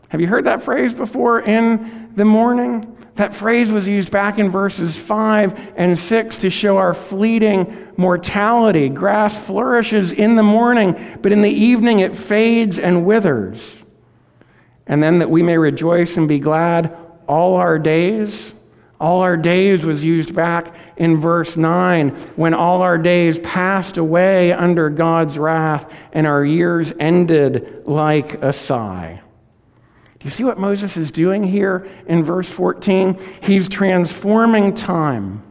Have 0.07 0.21
you 0.21 0.27
heard 0.27 0.45
that 0.45 0.61
phrase 0.61 0.93
before? 0.93 1.41
In 1.41 2.13
the 2.15 2.25
morning? 2.25 2.97
That 3.19 3.35
phrase 3.35 3.69
was 3.69 3.85
used 3.85 4.11
back 4.11 4.39
in 4.39 4.49
verses 4.49 4.95
5 4.95 5.73
and 5.75 5.99
6 5.99 6.37
to 6.37 6.49
show 6.49 6.77
our 6.77 6.93
fleeting 6.93 7.89
mortality. 7.97 8.87
Grass 8.87 9.35
flourishes 9.35 10.13
in 10.13 10.37
the 10.37 10.43
morning, 10.43 11.17
but 11.21 11.33
in 11.33 11.41
the 11.41 11.51
evening 11.51 11.99
it 11.99 12.15
fades 12.15 12.79
and 12.79 13.05
withers. 13.05 13.61
And 14.87 15.03
then 15.03 15.19
that 15.19 15.29
we 15.29 15.43
may 15.43 15.57
rejoice 15.57 16.15
and 16.15 16.29
be 16.29 16.39
glad 16.39 16.95
all 17.27 17.55
our 17.55 17.77
days. 17.77 18.53
All 19.01 19.19
our 19.19 19.35
days 19.35 19.83
was 19.83 20.01
used 20.01 20.33
back 20.33 20.73
in 20.95 21.19
verse 21.19 21.57
9 21.57 22.11
when 22.37 22.53
all 22.53 22.81
our 22.81 22.97
days 22.97 23.37
passed 23.39 23.97
away 23.97 24.53
under 24.53 24.89
God's 24.89 25.37
wrath 25.37 25.91
and 26.13 26.25
our 26.25 26.45
years 26.45 26.93
ended 27.01 27.83
like 27.85 28.41
a 28.41 28.53
sigh. 28.53 29.19
Do 30.19 30.25
you 30.25 30.31
see 30.31 30.43
what 30.43 30.57
Moses 30.57 30.97
is 30.97 31.11
doing 31.11 31.43
here 31.43 31.87
in 32.07 32.25
verse 32.25 32.49
14? 32.49 33.17
He's 33.41 33.69
transforming 33.69 34.73
time. 34.73 35.43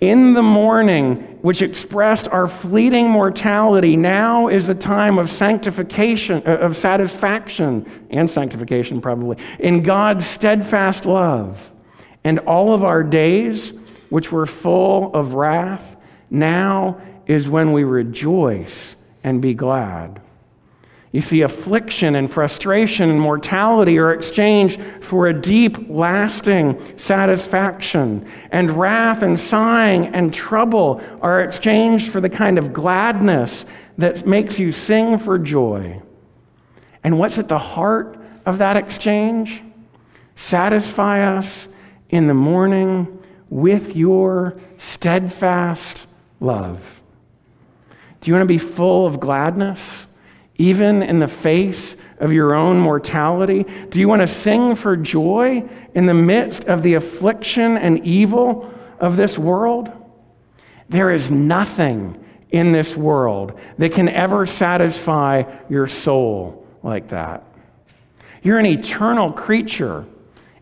In 0.00 0.34
the 0.34 0.42
morning, 0.42 1.38
which 1.42 1.62
expressed 1.62 2.26
our 2.26 2.48
fleeting 2.48 3.08
mortality, 3.08 3.96
now 3.96 4.48
is 4.48 4.66
the 4.66 4.74
time 4.74 5.18
of 5.18 5.30
sanctification, 5.30 6.42
uh, 6.44 6.56
of 6.56 6.76
satisfaction, 6.76 7.88
and 8.10 8.28
sanctification 8.28 9.00
probably, 9.00 9.36
in 9.60 9.84
God's 9.84 10.26
steadfast 10.26 11.06
love. 11.06 11.70
And 12.24 12.40
all 12.40 12.74
of 12.74 12.82
our 12.82 13.04
days, 13.04 13.72
which 14.10 14.32
were 14.32 14.46
full 14.46 15.14
of 15.14 15.34
wrath, 15.34 15.96
now 16.30 17.00
is 17.26 17.48
when 17.48 17.72
we 17.72 17.84
rejoice 17.84 18.96
and 19.22 19.40
be 19.40 19.54
glad. 19.54 20.20
You 21.14 21.20
see, 21.20 21.42
affliction 21.42 22.16
and 22.16 22.28
frustration 22.28 23.08
and 23.08 23.20
mortality 23.20 23.98
are 23.98 24.12
exchanged 24.12 24.82
for 25.00 25.28
a 25.28 25.32
deep, 25.32 25.88
lasting 25.88 26.98
satisfaction. 26.98 28.26
And 28.50 28.72
wrath 28.72 29.22
and 29.22 29.38
sighing 29.38 30.06
and 30.06 30.34
trouble 30.34 31.00
are 31.22 31.40
exchanged 31.40 32.10
for 32.10 32.20
the 32.20 32.28
kind 32.28 32.58
of 32.58 32.72
gladness 32.72 33.64
that 33.96 34.26
makes 34.26 34.58
you 34.58 34.72
sing 34.72 35.16
for 35.18 35.38
joy. 35.38 36.02
And 37.04 37.16
what's 37.16 37.38
at 37.38 37.46
the 37.46 37.58
heart 37.58 38.18
of 38.44 38.58
that 38.58 38.76
exchange? 38.76 39.62
Satisfy 40.34 41.36
us 41.36 41.68
in 42.08 42.26
the 42.26 42.34
morning 42.34 43.22
with 43.50 43.94
your 43.94 44.56
steadfast 44.78 46.08
love. 46.40 46.80
Do 48.20 48.30
you 48.32 48.34
want 48.34 48.42
to 48.42 48.52
be 48.52 48.58
full 48.58 49.06
of 49.06 49.20
gladness, 49.20 50.06
even 50.56 51.02
in 51.02 51.18
the 51.18 51.28
face 51.28 51.96
of 52.18 52.32
your 52.32 52.54
own 52.54 52.78
mortality? 52.78 53.64
Do 53.90 53.98
you 53.98 54.08
want 54.08 54.22
to 54.22 54.26
sing 54.26 54.74
for 54.74 54.96
joy 54.96 55.68
in 55.94 56.06
the 56.06 56.14
midst 56.14 56.64
of 56.64 56.82
the 56.82 56.94
affliction 56.94 57.76
and 57.76 58.04
evil 58.06 58.72
of 59.00 59.16
this 59.16 59.36
world? 59.36 59.90
There 60.88 61.10
is 61.10 61.30
nothing 61.30 62.24
in 62.50 62.72
this 62.72 62.94
world 62.94 63.58
that 63.78 63.92
can 63.92 64.08
ever 64.08 64.46
satisfy 64.46 65.42
your 65.68 65.88
soul 65.88 66.66
like 66.82 67.08
that. 67.08 67.42
You're 68.42 68.58
an 68.58 68.66
eternal 68.66 69.32
creature 69.32 70.04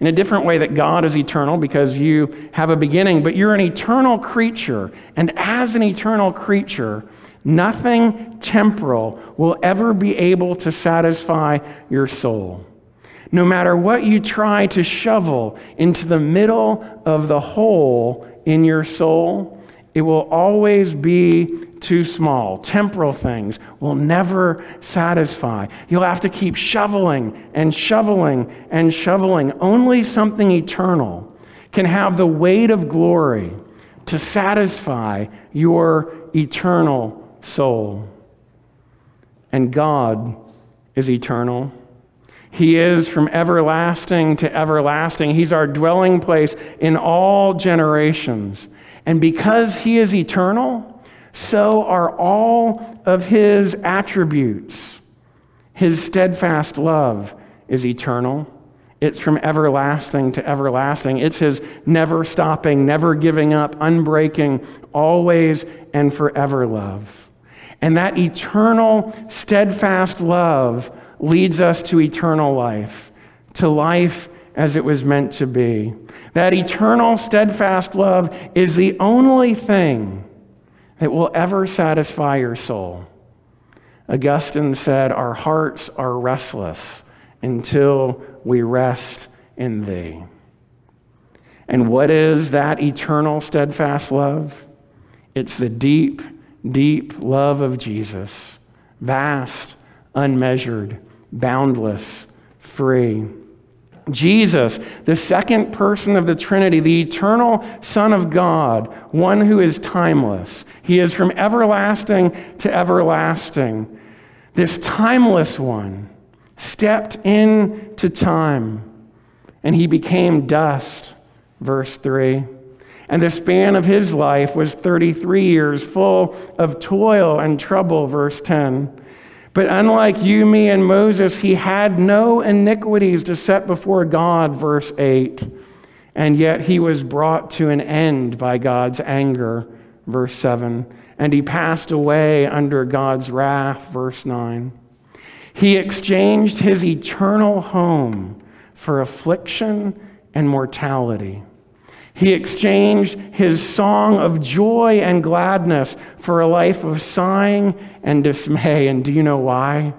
in 0.00 0.06
a 0.06 0.12
different 0.12 0.44
way 0.44 0.58
that 0.58 0.74
God 0.74 1.04
is 1.04 1.16
eternal 1.16 1.56
because 1.58 1.96
you 1.96 2.48
have 2.52 2.70
a 2.70 2.76
beginning, 2.76 3.22
but 3.22 3.36
you're 3.36 3.54
an 3.54 3.60
eternal 3.60 4.18
creature. 4.18 4.90
And 5.16 5.32
as 5.36 5.74
an 5.74 5.82
eternal 5.82 6.32
creature, 6.32 7.04
nothing 7.44 8.38
temporal 8.40 9.18
will 9.36 9.56
ever 9.62 9.92
be 9.92 10.16
able 10.16 10.54
to 10.56 10.72
satisfy 10.72 11.58
your 11.90 12.06
soul. 12.06 12.66
No 13.30 13.44
matter 13.44 13.76
what 13.76 14.04
you 14.04 14.20
try 14.20 14.66
to 14.68 14.82
shovel 14.82 15.58
into 15.78 16.06
the 16.06 16.20
middle 16.20 17.02
of 17.06 17.28
the 17.28 17.40
hole 17.40 18.28
in 18.44 18.64
your 18.64 18.84
soul, 18.84 19.58
it 19.94 20.02
will 20.02 20.28
always 20.30 20.94
be 20.94 21.66
too 21.80 22.04
small. 22.04 22.58
Temporal 22.58 23.12
things 23.12 23.58
will 23.80 23.94
never 23.94 24.64
satisfy. 24.80 25.66
You'll 25.88 26.02
have 26.02 26.20
to 26.20 26.28
keep 26.28 26.56
shoveling 26.56 27.50
and 27.54 27.74
shoveling 27.74 28.50
and 28.70 28.92
shoveling. 28.92 29.52
Only 29.60 30.04
something 30.04 30.50
eternal 30.50 31.36
can 31.72 31.86
have 31.86 32.16
the 32.16 32.26
weight 32.26 32.70
of 32.70 32.88
glory 32.88 33.52
to 34.06 34.18
satisfy 34.18 35.26
your 35.52 36.14
eternal 36.34 37.21
soul. 37.42 38.08
And 39.50 39.72
God 39.72 40.36
is 40.94 41.10
eternal. 41.10 41.72
He 42.50 42.76
is 42.76 43.08
from 43.08 43.28
everlasting 43.28 44.36
to 44.36 44.54
everlasting. 44.54 45.34
He's 45.34 45.52
our 45.52 45.66
dwelling 45.66 46.20
place 46.20 46.54
in 46.80 46.96
all 46.96 47.54
generations. 47.54 48.68
And 49.06 49.20
because 49.20 49.74
He 49.74 49.98
is 49.98 50.14
eternal, 50.14 51.02
so 51.32 51.84
are 51.84 52.16
all 52.18 53.00
of 53.06 53.24
His 53.24 53.74
attributes. 53.82 54.78
His 55.72 56.02
steadfast 56.02 56.76
love 56.76 57.34
is 57.68 57.86
eternal. 57.86 58.46
It's 59.00 59.18
from 59.18 59.38
everlasting 59.38 60.32
to 60.32 60.46
everlasting. 60.46 61.18
It's 61.18 61.38
His 61.38 61.60
never 61.86 62.22
stopping, 62.22 62.84
never 62.84 63.14
giving 63.14 63.54
up, 63.54 63.74
unbreaking, 63.76 64.64
always 64.92 65.64
and 65.94 66.12
forever 66.12 66.66
love. 66.66 67.21
And 67.82 67.96
that 67.96 68.16
eternal, 68.16 69.12
steadfast 69.28 70.20
love 70.20 70.96
leads 71.18 71.60
us 71.60 71.82
to 71.82 72.00
eternal 72.00 72.54
life, 72.54 73.10
to 73.54 73.68
life 73.68 74.28
as 74.54 74.76
it 74.76 74.84
was 74.84 75.04
meant 75.04 75.32
to 75.34 75.46
be. 75.46 75.92
That 76.34 76.54
eternal, 76.54 77.16
steadfast 77.16 77.96
love 77.96 78.36
is 78.54 78.76
the 78.76 78.98
only 79.00 79.54
thing 79.54 80.24
that 81.00 81.10
will 81.10 81.30
ever 81.34 81.66
satisfy 81.66 82.36
your 82.36 82.54
soul. 82.54 83.06
Augustine 84.08 84.74
said, 84.74 85.10
Our 85.10 85.34
hearts 85.34 85.88
are 85.90 86.18
restless 86.18 87.02
until 87.42 88.22
we 88.44 88.62
rest 88.62 89.26
in 89.56 89.84
thee. 89.84 90.22
And 91.66 91.88
what 91.88 92.10
is 92.10 92.50
that 92.52 92.80
eternal, 92.80 93.40
steadfast 93.40 94.12
love? 94.12 94.54
It's 95.34 95.56
the 95.56 95.68
deep, 95.68 96.20
deep 96.70 97.22
love 97.22 97.60
of 97.60 97.78
Jesus, 97.78 98.32
vast, 99.00 99.76
unmeasured, 100.14 100.98
boundless, 101.32 102.26
free. 102.58 103.26
Jesus, 104.10 104.80
the 105.04 105.14
second 105.14 105.72
person 105.72 106.16
of 106.16 106.26
the 106.26 106.34
Trinity, 106.34 106.80
the 106.80 107.02
eternal 107.02 107.64
Son 107.82 108.12
of 108.12 108.30
God, 108.30 108.92
one 109.12 109.40
who 109.40 109.60
is 109.60 109.78
timeless. 109.78 110.64
He 110.82 110.98
is 110.98 111.14
from 111.14 111.30
everlasting 111.32 112.36
to 112.58 112.74
everlasting. 112.74 114.00
This 114.54 114.78
timeless 114.78 115.58
one 115.58 116.10
stepped 116.56 117.16
into 117.24 118.10
time 118.10 118.88
and 119.62 119.74
he 119.74 119.86
became 119.86 120.46
dust 120.46 121.14
verse 121.62 121.96
3. 121.96 122.44
And 123.08 123.20
the 123.20 123.30
span 123.30 123.76
of 123.76 123.84
his 123.84 124.12
life 124.12 124.56
was 124.56 124.74
33 124.74 125.46
years, 125.46 125.82
full 125.82 126.34
of 126.58 126.80
toil 126.80 127.40
and 127.40 127.58
trouble, 127.58 128.06
verse 128.06 128.40
10. 128.40 129.00
But 129.54 129.66
unlike 129.66 130.22
you, 130.22 130.46
me, 130.46 130.70
and 130.70 130.84
Moses, 130.84 131.36
he 131.36 131.54
had 131.54 131.98
no 131.98 132.40
iniquities 132.40 133.24
to 133.24 133.36
set 133.36 133.66
before 133.66 134.04
God, 134.04 134.56
verse 134.56 134.92
8. 134.96 135.46
And 136.14 136.36
yet 136.36 136.62
he 136.62 136.78
was 136.78 137.02
brought 137.02 137.50
to 137.52 137.68
an 137.68 137.80
end 137.80 138.38
by 138.38 138.58
God's 138.58 139.00
anger, 139.00 139.66
verse 140.06 140.34
7. 140.34 140.86
And 141.18 141.32
he 141.32 141.42
passed 141.42 141.90
away 141.90 142.46
under 142.46 142.84
God's 142.84 143.30
wrath, 143.30 143.88
verse 143.92 144.24
9. 144.24 144.72
He 145.54 145.76
exchanged 145.76 146.58
his 146.58 146.84
eternal 146.84 147.60
home 147.60 148.42
for 148.74 149.00
affliction 149.00 150.00
and 150.34 150.48
mortality. 150.48 151.42
He 152.14 152.32
exchanged 152.32 153.18
his 153.32 153.66
song 153.66 154.18
of 154.18 154.40
joy 154.40 155.00
and 155.00 155.22
gladness 155.22 155.96
for 156.18 156.40
a 156.40 156.46
life 156.46 156.84
of 156.84 157.02
sighing 157.02 157.74
and 158.02 158.22
dismay. 158.22 158.88
And 158.88 159.04
do 159.04 159.12
you 159.12 159.22
know 159.22 159.38
why? 159.38 159.94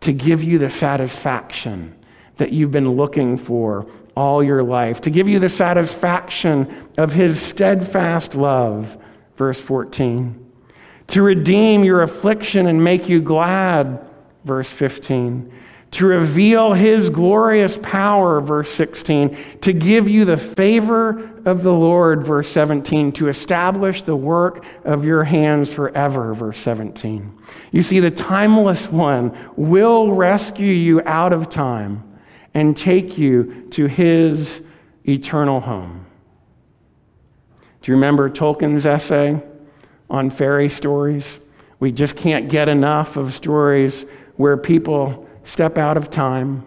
To 0.00 0.12
give 0.12 0.42
you 0.42 0.58
the 0.58 0.70
satisfaction 0.70 1.94
that 2.38 2.52
you've 2.52 2.72
been 2.72 2.92
looking 2.92 3.36
for 3.36 3.86
all 4.16 4.42
your 4.42 4.62
life, 4.62 5.02
to 5.02 5.10
give 5.10 5.28
you 5.28 5.38
the 5.38 5.48
satisfaction 5.48 6.88
of 6.96 7.12
his 7.12 7.40
steadfast 7.40 8.34
love. 8.34 8.96
Verse 9.36 9.60
14. 9.60 10.46
To 11.08 11.22
redeem 11.22 11.84
your 11.84 12.02
affliction 12.02 12.66
and 12.66 12.82
make 12.82 13.08
you 13.08 13.20
glad. 13.20 14.06
Verse 14.44 14.68
15 14.68 15.52
to 15.92 16.06
reveal 16.06 16.72
his 16.72 17.10
glorious 17.10 17.76
power, 17.82 18.40
verse 18.40 18.70
16, 18.70 19.36
to 19.60 19.72
give 19.72 20.08
you 20.08 20.24
the 20.24 20.36
favor 20.36 21.30
of 21.44 21.62
the 21.62 21.72
Lord, 21.72 22.24
verse 22.24 22.48
17, 22.48 23.10
to 23.12 23.28
establish 23.28 24.02
the 24.02 24.14
work 24.14 24.64
of 24.84 25.04
your 25.04 25.24
hands 25.24 25.68
forever, 25.72 26.32
verse 26.32 26.58
17. 26.58 27.36
You 27.72 27.82
see, 27.82 27.98
the 27.98 28.10
timeless 28.10 28.86
one 28.86 29.36
will 29.56 30.12
rescue 30.12 30.72
you 30.72 31.02
out 31.06 31.32
of 31.32 31.50
time 31.50 32.04
and 32.54 32.76
take 32.76 33.18
you 33.18 33.66
to 33.70 33.86
his 33.86 34.62
eternal 35.08 35.60
home. 35.60 36.06
Do 37.82 37.90
you 37.90 37.96
remember 37.96 38.30
Tolkien's 38.30 38.86
essay 38.86 39.42
on 40.08 40.30
fairy 40.30 40.70
stories? 40.70 41.40
We 41.80 41.90
just 41.90 42.14
can't 42.14 42.48
get 42.48 42.68
enough 42.68 43.16
of 43.16 43.34
stories 43.34 44.04
where 44.36 44.56
people 44.56 45.26
step 45.44 45.78
out 45.78 45.96
of 45.96 46.10
time 46.10 46.64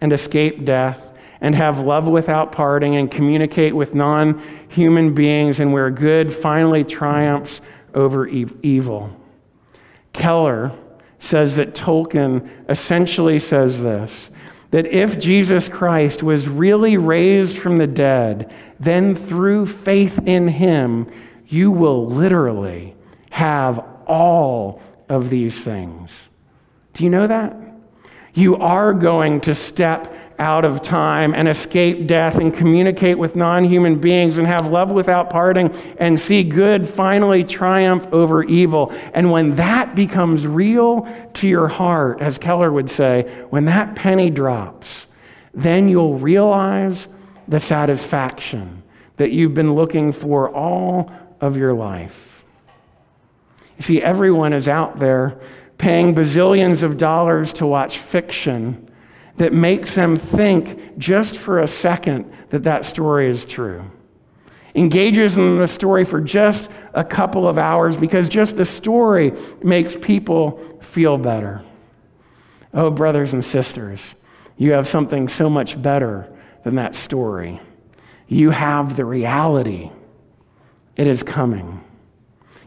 and 0.00 0.12
escape 0.12 0.64
death 0.64 1.00
and 1.40 1.54
have 1.54 1.78
love 1.80 2.06
without 2.06 2.52
parting 2.52 2.96
and 2.96 3.10
communicate 3.10 3.74
with 3.74 3.94
non 3.94 4.42
human 4.68 5.14
beings 5.14 5.60
and 5.60 5.72
where 5.72 5.90
good 5.90 6.34
finally 6.34 6.84
triumphs 6.84 7.60
over 7.94 8.26
evil. 8.26 9.10
Keller 10.12 10.72
says 11.20 11.56
that 11.56 11.74
Tolkien 11.74 12.48
essentially 12.68 13.38
says 13.38 13.82
this 13.82 14.30
that 14.70 14.86
if 14.86 15.18
Jesus 15.18 15.66
Christ 15.66 16.22
was 16.22 16.46
really 16.46 16.98
raised 16.98 17.58
from 17.58 17.78
the 17.78 17.86
dead, 17.86 18.52
then 18.78 19.14
through 19.14 19.64
faith 19.64 20.18
in 20.26 20.46
him, 20.46 21.10
you 21.46 21.70
will 21.70 22.06
literally 22.06 22.94
have 23.30 23.82
all 24.06 24.82
of 25.08 25.30
these 25.30 25.58
things. 25.58 26.10
Do 26.92 27.04
you 27.04 27.08
know 27.08 27.26
that? 27.26 27.56
You 28.38 28.54
are 28.58 28.94
going 28.94 29.40
to 29.40 29.54
step 29.56 30.14
out 30.38 30.64
of 30.64 30.80
time 30.80 31.34
and 31.34 31.48
escape 31.48 32.06
death 32.06 32.36
and 32.36 32.54
communicate 32.54 33.18
with 33.18 33.34
non 33.34 33.64
human 33.64 34.00
beings 34.00 34.38
and 34.38 34.46
have 34.46 34.68
love 34.68 34.90
without 34.90 35.28
parting 35.28 35.74
and 35.98 36.20
see 36.20 36.44
good 36.44 36.88
finally 36.88 37.42
triumph 37.42 38.06
over 38.12 38.44
evil. 38.44 38.92
And 39.12 39.32
when 39.32 39.56
that 39.56 39.96
becomes 39.96 40.46
real 40.46 41.08
to 41.34 41.48
your 41.48 41.66
heart, 41.66 42.20
as 42.20 42.38
Keller 42.38 42.70
would 42.70 42.88
say, 42.88 43.22
when 43.50 43.64
that 43.64 43.96
penny 43.96 44.30
drops, 44.30 45.06
then 45.52 45.88
you'll 45.88 46.20
realize 46.20 47.08
the 47.48 47.58
satisfaction 47.58 48.84
that 49.16 49.32
you've 49.32 49.54
been 49.54 49.74
looking 49.74 50.12
for 50.12 50.54
all 50.54 51.10
of 51.40 51.56
your 51.56 51.74
life. 51.74 52.44
You 53.78 53.82
see, 53.82 54.00
everyone 54.00 54.52
is 54.52 54.68
out 54.68 55.00
there 55.00 55.40
paying 55.78 56.14
bazillions 56.14 56.82
of 56.82 56.96
dollars 56.96 57.52
to 57.54 57.66
watch 57.66 57.98
fiction 57.98 58.90
that 59.36 59.52
makes 59.52 59.94
them 59.94 60.16
think 60.16 60.98
just 60.98 61.36
for 61.36 61.60
a 61.60 61.68
second 61.68 62.30
that 62.50 62.64
that 62.64 62.84
story 62.84 63.30
is 63.30 63.44
true. 63.44 63.84
Engages 64.74 65.36
in 65.38 65.56
the 65.58 65.66
story 65.66 66.04
for 66.04 66.20
just 66.20 66.68
a 66.94 67.04
couple 67.04 67.48
of 67.48 67.58
hours 67.58 67.96
because 67.96 68.28
just 68.28 68.56
the 68.56 68.64
story 68.64 69.32
makes 69.62 69.94
people 69.94 70.60
feel 70.82 71.16
better. 71.16 71.62
Oh, 72.74 72.90
brothers 72.90 73.32
and 73.32 73.44
sisters, 73.44 74.14
you 74.56 74.72
have 74.72 74.86
something 74.86 75.28
so 75.28 75.48
much 75.48 75.80
better 75.80 76.32
than 76.64 76.74
that 76.74 76.94
story. 76.94 77.60
You 78.26 78.50
have 78.50 78.96
the 78.96 79.04
reality. 79.04 79.90
It 80.96 81.06
is 81.06 81.22
coming. 81.22 81.82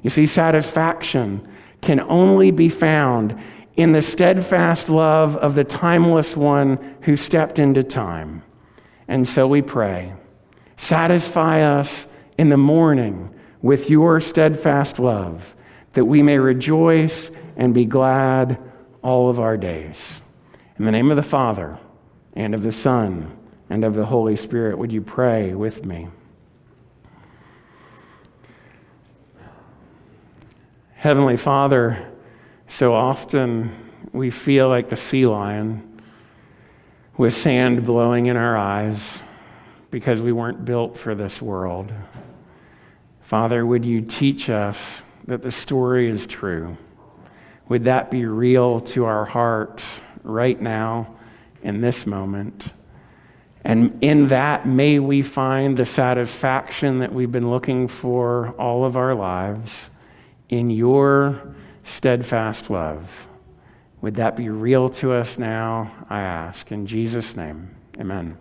You 0.02 0.10
see, 0.10 0.26
satisfaction 0.26 1.47
can 1.82 1.99
only 1.99 2.52
be 2.52 2.70
found 2.70 3.39
in 3.76 3.91
the 3.91 4.02
steadfast 4.02 4.89
love 4.89 5.36
of 5.38 5.56
the 5.56 5.64
timeless 5.64 6.36
one 6.36 6.97
who 7.02 7.16
stepped 7.16 7.60
into 7.60 7.84
time. 7.84 8.43
And 9.08 9.28
so 9.28 9.47
we 9.47 9.62
pray, 9.62 10.14
satisfy 10.78 11.62
us 11.62 12.08
in 12.38 12.49
the 12.49 12.58
morning 12.58 13.34
with 13.62 13.89
your 13.89 14.20
steadfast 14.20 14.99
love, 14.99 15.56
that 15.93 16.06
we 16.06 16.24
may 16.24 16.38
rejoice 16.38 17.30
and 17.58 17.74
be 17.74 17.86
glad 17.86 18.58
all 19.04 19.30
of 19.30 19.39
our 19.39 19.58
days. 19.58 19.97
In 20.78 20.86
the 20.86 20.91
name 20.91 21.12
of 21.12 21.18
the 21.18 21.24
Father, 21.24 21.78
and 22.34 22.56
of 22.56 22.64
the 22.64 22.72
Son, 22.72 23.38
and 23.70 23.84
of 23.84 23.93
the 23.93 24.06
Holy 24.06 24.36
Spirit, 24.36 24.78
would 24.78 24.91
you 24.91 25.02
pray 25.02 25.54
with 25.54 25.86
me? 25.86 26.08
Heavenly 31.02 31.36
Father, 31.36 32.12
so 32.68 32.93
often 32.93 33.72
we 34.14 34.30
feel 34.30 34.70
like 34.70 34.88
the 34.88 34.95
sea 34.95 35.26
lion 35.26 35.99
with 37.18 37.34
sand 37.34 37.88
blowing 37.88 38.28
in 38.28 38.38
our 38.38 38.56
eyes 38.56 39.20
because 39.89 40.22
we 40.22 40.32
weren't 40.32 40.64
built 40.64 40.99
for 40.99 41.16
this 41.16 41.41
world. 41.41 41.91
Father, 43.22 43.66
would 43.66 43.84
you 43.84 44.02
teach 44.02 44.47
us 44.52 45.04
that 45.26 45.41
the 45.41 45.49
story 45.49 46.08
is 46.08 46.28
true? 46.28 46.78
Would 47.68 47.86
that 47.86 48.12
be 48.12 48.28
real 48.28 48.80
to 48.82 49.06
our 49.06 49.26
hearts 49.26 49.84
right 50.22 50.62
now 50.62 51.16
in 51.64 51.82
this 51.82 52.06
moment? 52.06 52.68
And 53.64 53.97
in 54.04 54.28
that, 54.28 54.68
may 54.68 54.99
we 54.99 55.24
find 55.24 55.76
the 55.76 55.86
satisfaction 55.88 56.99
that 56.99 57.12
we've 57.12 57.32
been 57.32 57.49
looking 57.49 57.88
for 57.88 58.49
all 58.60 58.86
of 58.86 58.95
our 58.95 59.16
lives 59.16 59.72
in 60.52 60.70
your 60.70 61.41
steadfast 61.84 62.70
love. 62.70 63.10
Would 64.02 64.16
that 64.16 64.36
be 64.36 64.49
real 64.49 64.89
to 64.89 65.14
us 65.14 65.38
now? 65.38 65.91
I 66.10 66.22
ask. 66.22 66.72
In 66.72 66.86
Jesus' 66.86 67.36
name, 67.36 67.76
amen. 67.99 68.38